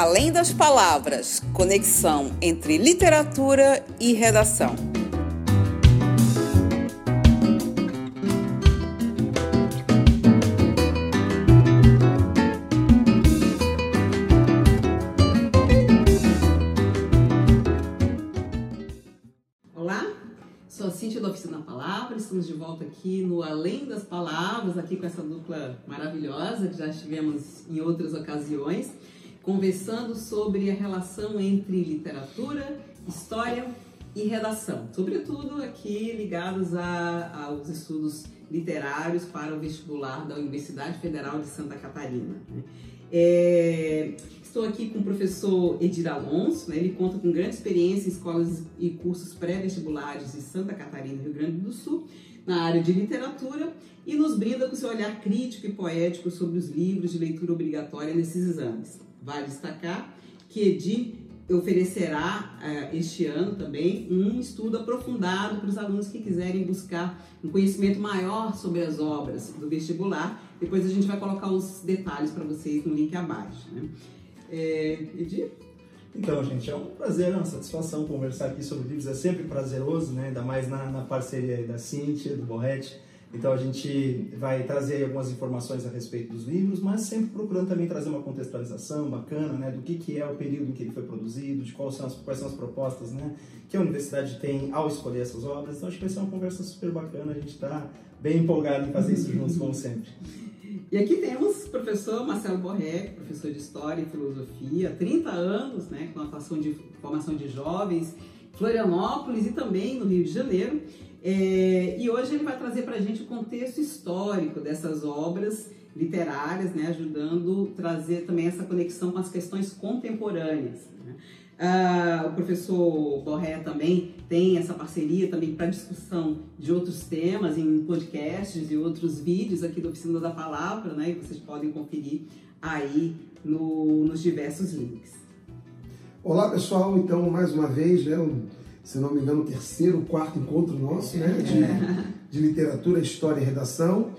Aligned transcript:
Além 0.00 0.30
das 0.30 0.52
palavras, 0.52 1.42
conexão 1.52 2.30
entre 2.40 2.78
literatura 2.78 3.84
e 3.98 4.12
redação. 4.12 4.76
Olá, 19.74 20.06
sou 20.68 20.86
a 20.86 20.90
Cíntia 20.92 21.20
da 21.20 21.30
Oficina 21.30 21.58
Palavra, 21.58 22.16
estamos 22.16 22.46
de 22.46 22.52
volta 22.52 22.84
aqui 22.84 23.22
no 23.22 23.42
Além 23.42 23.84
das 23.84 24.04
Palavras, 24.04 24.78
aqui 24.78 24.96
com 24.96 25.06
essa 25.06 25.22
dupla 25.22 25.76
maravilhosa 25.88 26.68
que 26.68 26.78
já 26.78 26.86
estivemos 26.86 27.68
em 27.68 27.80
outras 27.80 28.14
ocasiões 28.14 28.92
conversando 29.48 30.14
sobre 30.14 30.70
a 30.70 30.74
relação 30.74 31.40
entre 31.40 31.82
literatura, 31.82 32.78
história 33.08 33.66
e 34.14 34.24
redação, 34.24 34.90
sobretudo 34.92 35.62
aqui 35.62 36.12
ligados 36.12 36.74
a, 36.74 37.46
aos 37.46 37.66
estudos 37.66 38.26
literários 38.50 39.24
para 39.24 39.56
o 39.56 39.58
vestibular 39.58 40.28
da 40.28 40.34
Universidade 40.34 40.98
Federal 40.98 41.40
de 41.40 41.46
Santa 41.46 41.76
Catarina. 41.76 42.36
Né? 42.46 42.62
É, 43.10 44.16
estou 44.42 44.68
aqui 44.68 44.90
com 44.90 44.98
o 44.98 45.02
professor 45.02 45.82
Edir 45.82 46.06
Alonso, 46.12 46.68
né? 46.68 46.76
ele 46.76 46.90
conta 46.90 47.16
com 47.16 47.32
grande 47.32 47.54
experiência 47.54 48.10
em 48.10 48.12
escolas 48.12 48.64
e 48.78 48.90
cursos 48.90 49.32
pré-vestibulares 49.32 50.32
de 50.32 50.42
Santa 50.42 50.74
Catarina 50.74 51.22
Rio 51.22 51.32
Grande 51.32 51.56
do 51.56 51.72
Sul, 51.72 52.06
na 52.46 52.64
área 52.64 52.82
de 52.82 52.92
literatura, 52.92 53.72
e 54.06 54.14
nos 54.14 54.36
brinda 54.36 54.68
com 54.68 54.76
seu 54.76 54.90
olhar 54.90 55.22
crítico 55.22 55.66
e 55.66 55.72
poético 55.72 56.30
sobre 56.30 56.58
os 56.58 56.68
livros 56.68 57.12
de 57.12 57.18
leitura 57.18 57.54
obrigatória 57.54 58.12
nesses 58.12 58.46
exames. 58.46 59.07
Vale 59.22 59.46
destacar 59.46 60.14
que 60.48 60.60
Edi 60.60 61.28
oferecerá 61.50 62.58
uh, 62.60 62.96
este 62.96 63.26
ano 63.26 63.56
também 63.56 64.06
um 64.10 64.38
estudo 64.38 64.78
aprofundado 64.78 65.56
para 65.56 65.68
os 65.68 65.78
alunos 65.78 66.08
que 66.08 66.18
quiserem 66.20 66.64
buscar 66.64 67.26
um 67.42 67.48
conhecimento 67.48 67.98
maior 67.98 68.54
sobre 68.54 68.82
as 68.82 68.98
obras 68.98 69.54
do 69.58 69.68
vestibular. 69.68 70.42
Depois 70.60 70.84
a 70.84 70.88
gente 70.88 71.06
vai 71.06 71.18
colocar 71.18 71.50
os 71.50 71.80
detalhes 71.80 72.30
para 72.30 72.44
vocês 72.44 72.84
no 72.84 72.94
link 72.94 73.14
abaixo. 73.16 73.68
Né? 73.72 73.88
É, 74.50 74.92
Edi? 75.16 75.46
Então, 76.14 76.42
gente, 76.42 76.68
é 76.68 76.74
um 76.74 76.86
prazer, 76.86 77.32
uma 77.32 77.44
satisfação 77.44 78.06
conversar 78.06 78.46
aqui 78.46 78.62
sobre 78.62 78.88
livros. 78.88 79.06
É 79.06 79.14
sempre 79.14 79.44
prazeroso, 79.44 80.12
né? 80.12 80.28
ainda 80.28 80.42
mais 80.42 80.68
na, 80.68 80.90
na 80.90 81.02
parceria 81.02 81.66
da 81.66 81.78
Cintia, 81.78 82.36
do 82.36 82.44
Borretti. 82.44 82.98
Então 83.32 83.52
a 83.52 83.56
gente 83.56 84.30
vai 84.38 84.62
trazer 84.62 85.04
algumas 85.04 85.30
informações 85.30 85.86
a 85.86 85.90
respeito 85.90 86.32
dos 86.32 86.44
livros, 86.44 86.80
mas 86.80 87.02
sempre 87.02 87.28
procurando 87.28 87.68
também 87.68 87.86
trazer 87.86 88.08
uma 88.08 88.22
contextualização 88.22 89.10
bacana, 89.10 89.52
né, 89.52 89.70
do 89.70 89.82
que, 89.82 89.96
que 89.96 90.18
é 90.18 90.26
o 90.26 90.34
período 90.34 90.70
em 90.70 90.72
que 90.72 90.82
ele 90.82 90.92
foi 90.92 91.02
produzido, 91.02 91.62
de 91.62 91.72
quais 91.72 91.94
são 91.94 92.06
as, 92.06 92.14
quais 92.14 92.38
são 92.38 92.48
as 92.48 92.54
propostas, 92.54 93.12
né, 93.12 93.36
que 93.68 93.76
a 93.76 93.80
universidade 93.80 94.38
tem 94.40 94.72
ao 94.72 94.88
escolher 94.88 95.20
essas 95.20 95.44
obras. 95.44 95.76
Então 95.76 95.88
acho 95.88 95.98
que 95.98 96.04
vai 96.04 96.12
ser 96.12 96.20
uma 96.20 96.30
conversa 96.30 96.62
super 96.62 96.90
bacana, 96.90 97.32
a 97.32 97.34
gente 97.34 97.48
está 97.48 97.90
bem 98.20 98.38
empolgado 98.38 98.88
em 98.88 98.92
fazer 98.92 99.12
isso 99.12 99.30
juntos, 99.30 99.56
como 99.56 99.74
sempre. 99.74 100.08
E 100.90 100.96
aqui 100.96 101.16
temos 101.16 101.64
o 101.64 101.68
professor 101.68 102.26
Marcelo 102.26 102.56
Borré, 102.56 103.12
professor 103.14 103.50
de 103.50 103.58
História 103.58 104.00
e 104.00 104.06
Filosofia, 104.06 104.94
30 104.98 105.28
anos, 105.28 105.88
né, 105.88 106.10
com 106.14 106.20
atuação 106.20 106.58
de 106.58 106.74
formação 107.02 107.34
de 107.36 107.46
jovens, 107.46 108.14
Florianópolis 108.52 109.46
e 109.46 109.52
também 109.52 109.98
no 109.98 110.06
Rio 110.06 110.24
de 110.24 110.32
Janeiro. 110.32 110.80
É, 111.22 111.96
e 111.98 112.08
hoje 112.08 112.34
ele 112.34 112.44
vai 112.44 112.56
trazer 112.56 112.82
para 112.82 112.96
a 112.96 113.00
gente 113.00 113.22
o 113.22 113.26
contexto 113.26 113.80
histórico 113.80 114.60
dessas 114.60 115.04
obras 115.04 115.70
literárias, 115.96 116.72
né, 116.74 116.86
ajudando 116.88 117.70
a 117.72 117.76
trazer 117.76 118.24
também 118.24 118.46
essa 118.46 118.62
conexão 118.62 119.10
com 119.10 119.18
as 119.18 119.28
questões 119.28 119.72
contemporâneas. 119.72 120.86
Né? 121.04 121.16
Ah, 121.58 122.26
o 122.28 122.34
professor 122.34 123.20
Borré 123.22 123.58
também 123.58 124.14
tem 124.28 124.56
essa 124.56 124.74
parceria 124.74 125.28
também 125.28 125.56
para 125.56 125.66
discussão 125.66 126.38
de 126.56 126.72
outros 126.72 127.00
temas 127.00 127.58
em 127.58 127.82
podcasts 127.82 128.70
e 128.70 128.76
outros 128.76 129.18
vídeos 129.18 129.64
aqui 129.64 129.80
do 129.80 129.88
Oficina 129.88 130.20
da 130.20 130.30
Palavra, 130.30 130.92
né, 130.92 131.12
que 131.12 131.26
vocês 131.26 131.40
podem 131.40 131.72
conferir 131.72 132.22
aí 132.62 133.16
no, 133.44 134.04
nos 134.04 134.22
diversos 134.22 134.72
links. 134.72 135.14
Olá 136.22 136.50
pessoal, 136.50 136.96
então 136.96 137.28
mais 137.28 137.52
uma 137.52 137.66
vez, 137.66 138.06
né, 138.06 138.16
se 138.88 138.96
não 138.96 139.12
me 139.12 139.20
engano, 139.20 139.42
o 139.42 139.44
terceiro, 139.44 140.00
quarto 140.08 140.38
encontro 140.38 140.74
nosso, 140.78 141.18
né? 141.18 141.26
De, 141.26 141.62
é. 141.62 142.04
de 142.30 142.40
literatura, 142.40 142.98
história 143.00 143.38
e 143.38 143.44
redação. 143.44 144.12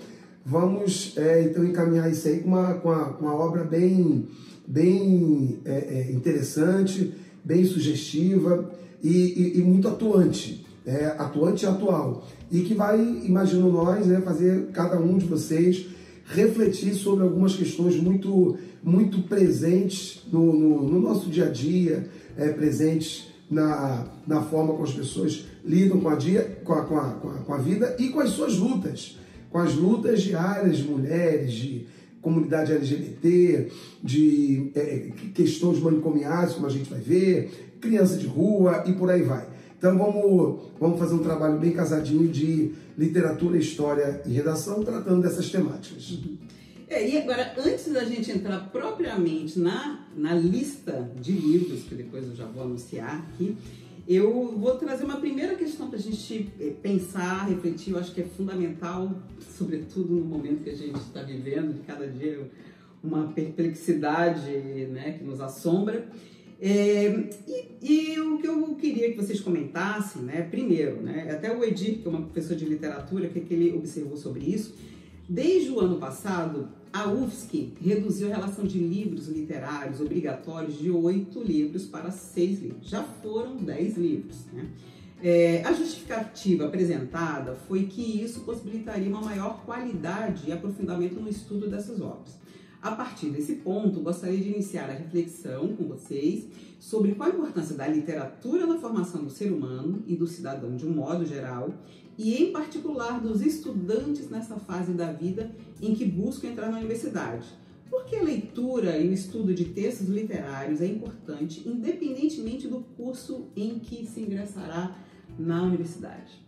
Vamos, 0.46 1.18
é, 1.18 1.42
então, 1.42 1.66
encaminhar 1.66 2.08
isso 2.12 2.28
aí 2.28 2.42
com 2.42 2.50
uma, 2.50 2.76
com 2.76 2.90
uma, 2.90 3.06
com 3.14 3.26
uma 3.26 3.34
obra 3.34 3.64
bem, 3.64 4.28
bem 4.68 5.60
é, 5.66 6.10
é 6.10 6.12
interessante, 6.12 7.16
bem 7.44 7.66
sugestiva 7.66 8.70
e, 9.02 9.10
e, 9.10 9.58
e 9.58 9.62
muito 9.64 9.88
atuante. 9.88 10.64
É, 10.86 11.08
atuante 11.18 11.66
e 11.66 11.68
atual. 11.68 12.28
E 12.52 12.62
que 12.62 12.76
vai, 12.76 13.00
imagino 13.26 13.72
nós, 13.72 14.06
né, 14.06 14.22
fazer 14.22 14.68
cada 14.68 15.00
um 15.00 15.18
de 15.18 15.26
vocês 15.26 15.88
refletir 16.26 16.94
sobre 16.94 17.24
algumas 17.24 17.56
questões 17.56 17.96
muito, 17.96 18.56
muito 18.84 19.24
presentes 19.24 20.22
no, 20.32 20.54
no, 20.54 20.84
no 20.84 21.02
nosso 21.02 21.28
dia 21.28 21.48
a 21.48 21.50
dia, 21.50 22.08
é, 22.38 22.50
presentes 22.50 23.29
na, 23.50 24.06
na 24.28 24.42
forma 24.42 24.74
como 24.74 24.84
as 24.84 24.94
pessoas 24.94 25.46
lidam 25.66 26.00
com 26.00 26.10
a, 26.10 26.16
dia, 26.16 26.62
com 26.64 26.74
a, 26.74 26.84
com, 26.84 26.98
a, 26.98 27.12
com, 27.46 27.54
a, 27.54 27.58
vida 27.58 27.96
e 28.00 28.10
com 28.10 28.20
as 28.20 28.30
suas 28.30 28.58
lutas, 28.58 29.18
com 29.50 29.58
as 29.58 29.74
lutas 29.74 30.22
diárias 30.22 30.78
de 30.78 30.84
mulheres, 30.84 31.54
de 31.54 31.88
comunidade 32.22 32.72
LGBT, 32.72 33.72
de 34.04 34.72
é, 34.76 35.12
questões 35.34 35.80
manicomiais, 35.80 36.54
como 36.54 36.68
a 36.68 36.70
gente 36.70 36.90
vai 36.90 37.00
ver, 37.00 37.76
criança 37.80 38.18
de 38.18 38.28
rua 38.28 38.84
e 38.86 38.94
por 38.94 39.10
aí 39.10 39.24
vai. 39.24 39.48
Então 39.78 39.98
vamos, 39.98 40.60
vamos 40.80 41.00
fazer 41.00 41.16
um 41.16 41.24
trabalho 41.24 41.58
bem 41.58 41.72
casadinho 41.72 42.28
de 42.28 42.74
literatura, 42.98 43.58
história 43.58 44.22
e 44.26 44.34
redação, 44.34 44.84
tratando 44.84 45.22
dessas 45.22 45.50
temáticas. 45.50 46.12
Uhum. 46.12 46.38
É, 46.90 47.08
e 47.08 47.20
agora, 47.20 47.54
antes 47.56 47.94
da 47.94 48.04
gente 48.04 48.32
entrar 48.32 48.72
propriamente 48.72 49.60
na, 49.60 50.08
na 50.18 50.34
lista 50.34 51.12
de 51.22 51.34
livros, 51.34 51.84
que 51.84 51.94
depois 51.94 52.28
eu 52.28 52.36
já 52.36 52.46
vou 52.46 52.64
anunciar 52.64 53.30
aqui, 53.30 53.56
eu 54.08 54.58
vou 54.58 54.76
trazer 54.76 55.06
uma 55.06 55.18
primeira 55.18 55.54
questão 55.54 55.88
para 55.88 56.00
a 56.00 56.02
gente 56.02 56.50
é, 56.60 56.72
pensar, 56.82 57.48
refletir, 57.48 57.94
eu 57.94 58.00
acho 58.00 58.12
que 58.12 58.22
é 58.22 58.24
fundamental, 58.24 59.16
sobretudo 59.56 60.16
no 60.16 60.26
momento 60.26 60.64
que 60.64 60.72
a 60.72 60.76
gente 60.76 60.96
está 60.96 61.22
vivendo, 61.22 61.76
de 61.76 61.82
cada 61.82 62.08
dia 62.08 62.50
uma 63.04 63.28
perplexidade 63.34 64.50
né, 64.88 65.16
que 65.20 65.24
nos 65.24 65.40
assombra. 65.40 66.08
É, 66.60 67.30
e, 67.48 68.14
e, 68.14 68.20
o 68.20 68.40
que 68.40 68.48
eu 68.48 68.76
queria 68.76 69.12
que 69.12 69.16
vocês 69.16 69.40
comentassem, 69.40 70.24
né, 70.24 70.42
primeiro, 70.42 71.04
né, 71.04 71.30
até 71.32 71.56
o 71.56 71.64
Edir, 71.64 72.00
que 72.00 72.08
é 72.08 72.10
uma 72.10 72.24
professora 72.24 72.56
de 72.56 72.66
literatura, 72.66 73.28
o 73.28 73.30
que, 73.30 73.42
que 73.42 73.54
ele 73.54 73.78
observou 73.78 74.18
sobre 74.18 74.40
isso, 74.44 74.74
Desde 75.30 75.70
o 75.70 75.80
ano 75.80 76.00
passado, 76.00 76.70
a 76.92 77.08
UFSC 77.08 77.74
reduziu 77.80 78.32
a 78.32 78.36
relação 78.36 78.66
de 78.66 78.80
livros 78.80 79.28
literários 79.28 80.02
obrigatórios 80.02 80.78
de 80.78 80.90
oito 80.90 81.42
livros 81.42 81.86
para 81.86 82.12
seis 82.12 82.62
livros. 82.62 82.90
Já 82.90 83.04
foram 83.04 83.58
dez 83.58 83.96
livros. 83.98 84.46
Né? 84.52 84.70
É, 85.22 85.64
a 85.66 85.74
justificativa 85.74 86.66
apresentada 86.66 87.56
foi 87.68 87.86
que 87.86 88.02
isso 88.02 88.42
possibilitaria 88.42 89.10
uma 89.10 89.22
maior 89.22 89.64
qualidade 89.66 90.48
e 90.48 90.52
aprofundamento 90.52 91.20
no 91.20 91.30
estudo 91.30 91.70
dessas 91.70 92.02
obras. 92.02 92.40
A 92.82 92.92
partir 92.92 93.30
desse 93.30 93.56
ponto, 93.56 94.00
gostaria 94.00 94.40
de 94.40 94.50
iniciar 94.50 94.90
a 94.90 94.94
reflexão 94.94 95.76
com 95.76 95.84
vocês 95.86 96.48
sobre 96.80 97.14
qual 97.14 97.30
a 97.30 97.34
importância 97.34 97.76
da 97.76 97.86
literatura 97.86 98.66
na 98.66 98.78
formação 98.78 99.24
do 99.24 99.30
ser 99.30 99.52
humano 99.52 100.02
e 100.08 100.16
do 100.16 100.26
cidadão 100.26 100.78
de 100.78 100.88
um 100.88 100.92
modo 100.92 101.26
geral 101.26 101.74
e, 102.20 102.36
em 102.36 102.52
particular, 102.52 103.22
dos 103.22 103.42
estudantes 103.42 104.30
nessa 104.30 104.58
fase 104.58 104.92
da 104.92 105.10
vida 105.10 105.56
em 105.82 105.96
que 105.96 106.04
buscam 106.04 106.50
entrar 106.50 106.70
na 106.70 106.78
universidade. 106.78 107.48
Porque 107.90 108.18
a 108.18 108.22
leitura 108.22 108.98
e 108.98 109.08
o 109.08 109.14
estudo 109.14 109.54
de 109.54 109.64
textos 109.64 110.10
literários 110.10 110.82
é 110.82 110.86
importante, 110.86 111.64
independentemente 111.66 112.68
do 112.68 112.82
curso 112.98 113.48
em 113.56 113.80
que 113.80 114.06
se 114.06 114.20
ingressará 114.20 114.98
na 115.40 115.64
universidade. 115.64 116.46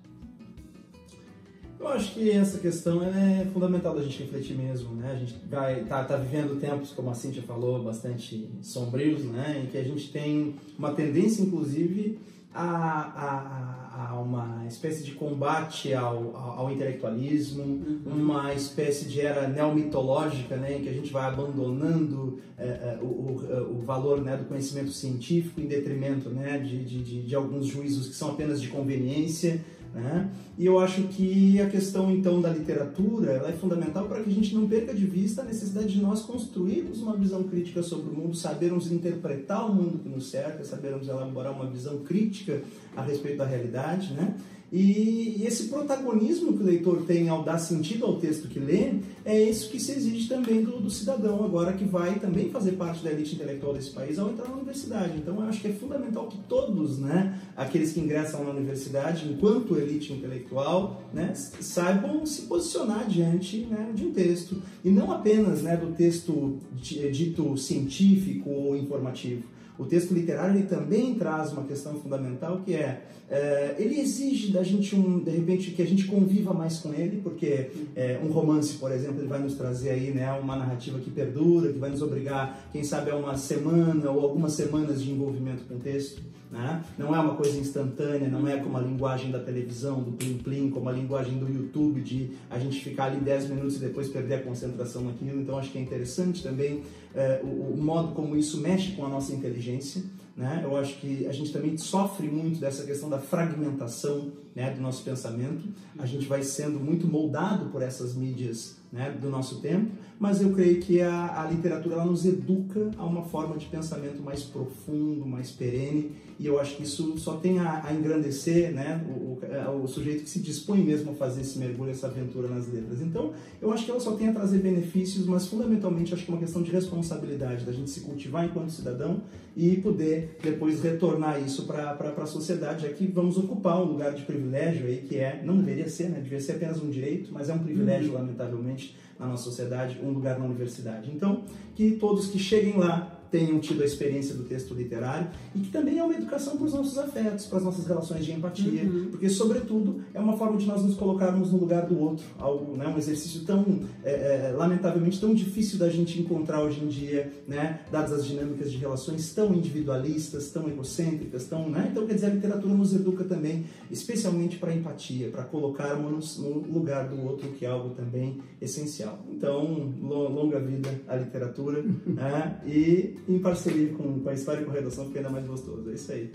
Eu 1.79 1.88
acho 1.88 2.15
que 2.15 2.29
essa 2.29 2.59
questão 2.59 3.01
é 3.01 3.45
fundamental 3.53 3.95
da 3.95 4.03
gente 4.03 4.24
refletir 4.24 4.57
mesmo, 4.57 4.94
né? 4.94 5.13
A 5.13 5.15
gente 5.15 5.35
vai 5.50 5.85
tá, 5.85 6.03
tá 6.03 6.17
vivendo 6.17 6.59
tempos, 6.59 6.91
como 6.91 7.09
a 7.09 7.13
Cintia 7.13 7.41
falou, 7.44 7.81
bastante 7.81 8.50
sombrios, 8.62 9.24
né? 9.24 9.63
Em 9.63 9.71
que 9.71 9.77
a 9.77 9.83
gente 9.83 10.12
tem 10.12 10.53
uma 10.77 10.91
tendência, 10.94 11.41
inclusive, 11.41 12.19
a, 12.53 12.63
a, 12.63 14.09
a 14.09 14.19
uma 14.19 14.65
espécie 14.68 15.03
de 15.03 15.12
combate 15.13 15.94
ao, 15.94 16.36
ao 16.36 16.71
intelectualismo, 16.71 17.63
uhum. 17.63 18.01
uma 18.06 18.53
espécie 18.53 19.06
de 19.06 19.21
era 19.21 19.48
neomitológica, 19.48 20.56
né, 20.57 20.77
em 20.77 20.81
que 20.81 20.89
a 20.89 20.94
gente 20.94 21.12
vai 21.12 21.25
abandonando 21.25 22.39
é, 22.57 22.63
é, 22.63 23.00
o, 23.01 23.06
o, 23.06 23.77
o, 23.77 23.81
valor 23.81 24.21
né, 24.21 24.36
do 24.38 24.45
conhecimento 24.45 24.92
científico 24.92 25.62
em 25.62 25.65
detrimento 25.65 26.30
né, 26.30 26.57
de, 26.57 26.83
de, 26.83 27.03
de, 27.03 27.21
de 27.24 27.36
alguns 27.36 27.68
juízos 27.68 28.09
que 28.09 28.15
são 28.15 28.31
apenas 28.31 28.62
de 28.62 28.68
conveniência, 28.68 29.62
Né? 29.93 30.29
E 30.57 30.65
eu 30.65 30.79
acho 30.79 31.03
que 31.03 31.59
a 31.59 31.69
questão 31.69 32.09
então 32.09 32.41
da 32.41 32.49
literatura 32.49 33.31
ela 33.33 33.49
é 33.49 33.53
fundamental 33.53 34.05
para 34.05 34.23
que 34.23 34.29
a 34.29 34.33
gente 34.33 34.55
não 34.55 34.65
perca 34.67 34.93
de 34.93 35.05
vista 35.05 35.41
a 35.41 35.45
necessidade 35.45 35.89
de 35.89 36.01
nós 36.01 36.21
construirmos 36.21 37.01
uma 37.01 37.17
visão 37.17 37.43
crítica 37.43 37.83
sobre 37.83 38.09
o 38.09 38.17
mundo, 38.17 38.35
sabermos 38.35 38.89
interpretar 38.89 39.69
o 39.69 39.75
mundo 39.75 39.99
que 39.99 40.07
nos 40.07 40.29
cerca, 40.29 40.63
sabermos 40.63 41.09
elaborar 41.09 41.51
uma 41.53 41.69
visão 41.69 41.99
crítica 41.99 42.61
a 42.95 43.01
respeito 43.01 43.39
da 43.39 43.45
realidade, 43.45 44.13
né? 44.13 44.35
E 44.71 45.44
esse 45.45 45.65
protagonismo 45.65 46.53
que 46.53 46.63
o 46.63 46.65
leitor 46.65 47.03
tem 47.06 47.27
ao 47.27 47.44
dar 47.44 47.59
sentido 47.59 48.06
ao 48.06 48.15
texto 48.15 48.47
que 48.47 48.57
lê, 48.57 48.94
é 49.25 49.38
isso 49.38 49.69
que 49.69 49.77
se 49.77 49.91
exige 49.91 50.29
também 50.29 50.63
do, 50.63 50.79
do, 50.79 50.89
cidadão, 50.89 51.44
agora 51.44 51.73
que 51.73 51.83
vai 51.83 52.18
também 52.19 52.50
fazer 52.50 52.73
parte 52.73 53.03
da 53.03 53.12
elite 53.12 53.35
intelectual 53.35 53.73
desse 53.73 53.91
país 53.91 54.18
ao 54.18 54.29
entrar 54.29 54.47
na 54.47 54.56
universidade. 54.56 55.18
Então 55.18 55.35
eu 55.35 55.41
acho 55.41 55.59
que 55.59 55.68
é 55.68 55.73
fundamental 55.73 56.27
que 56.27 56.38
todos, 56.47 57.00
né, 57.00 57.38
aqueles 57.57 57.91
que 57.91 58.00
ingressam 58.00 58.45
na 58.45 58.51
universidade, 58.51 59.27
enquanto 59.29 59.75
elite 59.75 60.13
intelectual, 60.13 61.01
né, 61.13 61.33
saibam 61.35 62.25
se 62.25 62.44
posicionar 62.44 63.06
diante 63.09 63.65
né, 63.65 63.91
de 63.94 64.06
um 64.06 64.13
texto. 64.13 64.62
E 64.85 64.89
não 64.89 65.12
apenas 65.12 65.62
né, 65.62 65.75
do 65.75 65.88
texto 65.88 66.59
dito 66.74 67.57
científico 67.57 68.50
ou 68.50 68.77
informativo 68.77 69.44
o 69.77 69.85
texto 69.85 70.13
literário 70.13 70.56
ele 70.56 70.68
também 70.68 71.15
traz 71.15 71.51
uma 71.53 71.63
questão 71.63 71.95
fundamental 71.95 72.62
que 72.65 72.73
é, 72.73 73.01
é 73.29 73.75
ele 73.79 74.00
exige 74.00 74.51
da 74.51 74.63
gente 74.63 74.95
um 74.95 75.19
de 75.19 75.31
repente 75.31 75.71
que 75.71 75.81
a 75.81 75.88
gente 75.88 76.06
conviva 76.06 76.53
mais 76.53 76.79
com 76.79 76.94
ele 76.94 77.21
porque 77.21 77.71
é, 77.95 78.19
um 78.23 78.31
romance 78.31 78.73
por 78.75 78.91
exemplo 78.91 79.19
ele 79.19 79.27
vai 79.27 79.39
nos 79.39 79.56
trazer 79.56 79.91
aí 79.91 80.12
né 80.12 80.31
uma 80.33 80.56
narrativa 80.56 81.00
que 81.00 81.09
perdura 81.09 81.71
que 81.71 81.79
vai 81.79 81.89
nos 81.89 82.01
obrigar 82.01 82.69
quem 82.71 82.83
sabe 82.83 83.12
a 83.12 83.15
uma 83.15 83.38
semana 83.38 84.09
ou 84.09 84.21
algumas 84.21 84.53
semanas 84.53 85.01
de 85.01 85.12
envolvimento 85.12 85.63
com 85.63 85.75
o 85.75 85.79
texto 85.79 86.21
né? 86.51 86.83
Não 86.98 87.15
é 87.15 87.19
uma 87.19 87.36
coisa 87.36 87.57
instantânea, 87.57 88.27
não 88.27 88.45
é 88.45 88.57
como 88.57 88.77
a 88.77 88.81
linguagem 88.81 89.31
da 89.31 89.39
televisão, 89.39 90.03
do 90.03 90.12
plim 90.12 90.38
plim, 90.38 90.69
como 90.69 90.89
a 90.89 90.92
linguagem 90.92 91.38
do 91.38 91.48
YouTube, 91.48 92.01
de 92.01 92.31
a 92.50 92.59
gente 92.59 92.83
ficar 92.83 93.06
ali 93.06 93.21
10 93.21 93.50
minutos 93.50 93.77
e 93.77 93.80
depois 93.80 94.09
perder 94.09 94.36
a 94.36 94.44
concentração 94.44 95.03
naquilo. 95.03 95.42
Então 95.42 95.57
acho 95.57 95.71
que 95.71 95.77
é 95.77 95.81
interessante 95.81 96.44
também 96.44 96.83
é, 97.15 97.39
o, 97.42 97.74
o, 97.74 97.77
modo 97.81 98.13
como 98.13 98.36
isso 98.36 98.59
mexe 98.59 98.92
com 98.92 99.06
a 99.06 99.09
nossa 99.09 99.33
inteligência. 99.33 100.03
Né? 100.36 100.62
Eu 100.63 100.75
acho 100.75 100.98
que 101.00 101.25
a 101.25 101.31
gente 101.31 101.53
também 101.53 101.77
sofre 101.77 102.27
muito 102.27 102.59
dessa 102.59 102.83
questão 102.83 103.09
da 103.09 103.19
fragmentação 103.19 104.33
né, 104.53 104.71
do 104.71 104.81
nosso 104.81 105.03
pensamento. 105.03 105.69
A 105.98 106.06
gente 106.06 106.25
vai 106.25 106.44
sendo 106.44 106.80
muito 106.80 107.07
moldado 107.07 107.69
por 107.69 107.81
essas 107.81 108.13
mídias 108.13 108.80
né, 108.91 109.15
do 109.21 109.29
nosso 109.29 109.61
tempo, 109.61 109.91
mas 110.19 110.41
eu 110.41 110.51
creio 110.51 110.79
que 110.79 111.01
a, 111.01 111.41
a 111.41 111.49
literatura 111.49 111.95
ela 111.95 112.05
nos 112.05 112.25
educa 112.25 112.91
a 112.97 113.05
uma 113.05 113.23
forma 113.23 113.57
de 113.57 113.65
pensamento 113.65 114.21
mais 114.21 114.43
profundo, 114.43 115.25
mais 115.25 115.49
perene, 115.49 116.11
e 116.38 116.47
eu 116.47 116.59
acho 116.59 116.75
que 116.75 116.83
isso 116.83 117.17
só 117.17 117.38
tem 117.38 117.59
a, 117.59 117.85
a 117.85 117.93
engrandecer 117.93 118.71
né, 118.73 119.03
o, 119.07 119.39
o, 119.71 119.83
o, 119.83 119.88
sujeito 119.88 120.23
que 120.23 120.29
se 120.29 120.39
dispõe 120.39 120.83
mesmo 120.83 121.11
a 121.11 121.13
fazer 121.13 121.41
esse 121.41 121.57
mergulho, 121.59 121.91
essa 121.91 122.07
aventura 122.07 122.47
nas 122.47 122.67
letras. 122.67 122.99
Então, 122.99 123.31
eu 123.61 123.71
acho 123.71 123.85
que 123.85 123.91
ela 123.91 123.99
só 123.99 124.13
tem 124.13 124.27
a 124.27 124.33
trazer 124.33 124.57
benefícios, 124.57 125.27
mas 125.27 125.47
fundamentalmente 125.47 126.13
acho 126.13 126.25
que 126.25 126.31
é 126.31 126.33
uma 126.33 126.39
questão 126.39 126.63
de 126.63 126.71
responsabilidade, 126.71 127.63
da 127.63 127.71
gente 127.71 127.91
se 127.91 128.01
cultivar 128.01 128.45
enquanto 128.45 128.71
cidadão 128.71 129.21
e 129.55 129.75
poder 129.77 130.38
depois 130.41 130.81
retornar 130.81 131.39
isso 131.41 131.65
para 131.65 131.91
a 131.91 132.25
sociedade, 132.25 132.88
já 132.88 132.89
que 132.93 133.05
vamos 133.05 133.38
ocupar 133.38 133.81
um 133.81 133.85
lugar 133.85 134.13
de 134.13 134.23
privilégio 134.23 134.88
aí 134.88 134.97
que 135.07 135.17
é, 135.17 135.41
não 135.43 135.57
deveria 135.57 135.89
ser, 135.89 136.09
né, 136.09 136.17
deveria 136.17 136.41
ser 136.41 136.53
apenas 136.53 136.81
um 136.81 136.89
direito, 136.89 137.31
mas 137.31 137.49
é 137.49 137.53
um 137.53 137.59
privilégio, 137.59 138.13
uhum. 138.13 138.19
lamentavelmente, 138.19 138.80
na 139.19 139.27
nossa 139.27 139.43
sociedade, 139.43 139.99
um 140.03 140.11
lugar 140.11 140.39
na 140.39 140.45
universidade. 140.45 141.11
Então, 141.13 141.43
que 141.75 141.91
todos 141.91 142.27
que 142.27 142.39
cheguem 142.39 142.77
lá 142.77 143.20
tenham 143.31 143.59
tido 143.59 143.81
a 143.81 143.85
experiência 143.85 144.35
do 144.35 144.43
texto 144.43 144.73
literário 144.73 145.29
e 145.55 145.59
que 145.59 145.71
também 145.71 145.97
é 145.97 146.03
uma 146.03 146.13
educação 146.13 146.57
para 146.57 146.65
os 146.65 146.73
nossos 146.73 146.97
afetos, 146.97 147.45
para 147.45 147.59
as 147.59 147.63
nossas 147.63 147.87
relações 147.87 148.25
de 148.25 148.33
empatia, 148.33 148.83
uhum. 148.83 149.07
porque, 149.09 149.29
sobretudo, 149.29 150.01
é 150.13 150.19
uma 150.19 150.37
forma 150.37 150.57
de 150.57 150.67
nós 150.67 150.83
nos 150.83 150.95
colocarmos 150.95 151.51
no 151.51 151.57
lugar 151.57 151.85
do 151.85 151.97
outro, 151.97 152.25
algo, 152.37 152.75
né, 152.75 152.85
um 152.87 152.97
exercício 152.97 153.45
tão, 153.45 153.79
é, 154.03 154.49
é, 154.49 154.55
lamentavelmente, 154.55 155.19
tão 155.19 155.33
difícil 155.33 155.79
da 155.79 155.89
gente 155.89 156.19
encontrar 156.19 156.61
hoje 156.61 156.83
em 156.83 156.87
dia, 156.87 157.31
né, 157.47 157.79
dadas 157.89 158.11
as 158.11 158.25
dinâmicas 158.25 158.71
de 158.71 158.77
relações 158.77 159.33
tão 159.33 159.53
individualistas, 159.55 160.49
tão 160.49 160.67
egocêntricas, 160.67 161.45
tão, 161.45 161.69
né, 161.69 161.87
então, 161.89 162.05
quer 162.05 162.15
dizer, 162.15 162.27
a 162.27 162.33
literatura 162.33 162.73
nos 162.73 162.93
educa 162.93 163.23
também, 163.23 163.65
especialmente 163.89 164.57
para 164.57 164.71
a 164.71 164.75
empatia, 164.75 165.29
para 165.29 165.43
colocarmos 165.43 166.37
no 166.37 166.59
lugar 166.71 167.07
do 167.07 167.21
outro, 167.21 167.47
que 167.49 167.65
é 167.65 167.69
algo 167.69 167.91
também 167.95 168.41
essencial. 168.61 169.19
Então, 169.31 169.93
longa 170.01 170.59
vida 170.59 170.89
à 171.07 171.15
literatura, 171.15 171.81
né, 172.05 172.59
e 172.65 173.20
em 173.27 173.39
parceria 173.39 173.94
com, 173.94 174.19
com 174.19 174.29
a 174.29 174.33
história 174.33 174.62
e 174.62 174.65
com 174.65 174.71
a 174.71 174.75
redação 174.75 175.06
fica 175.07 175.19
ainda 175.19 175.29
mais 175.29 175.45
gostoso. 175.45 175.89
É 175.89 175.94
isso 175.94 176.12
aí. 176.12 176.31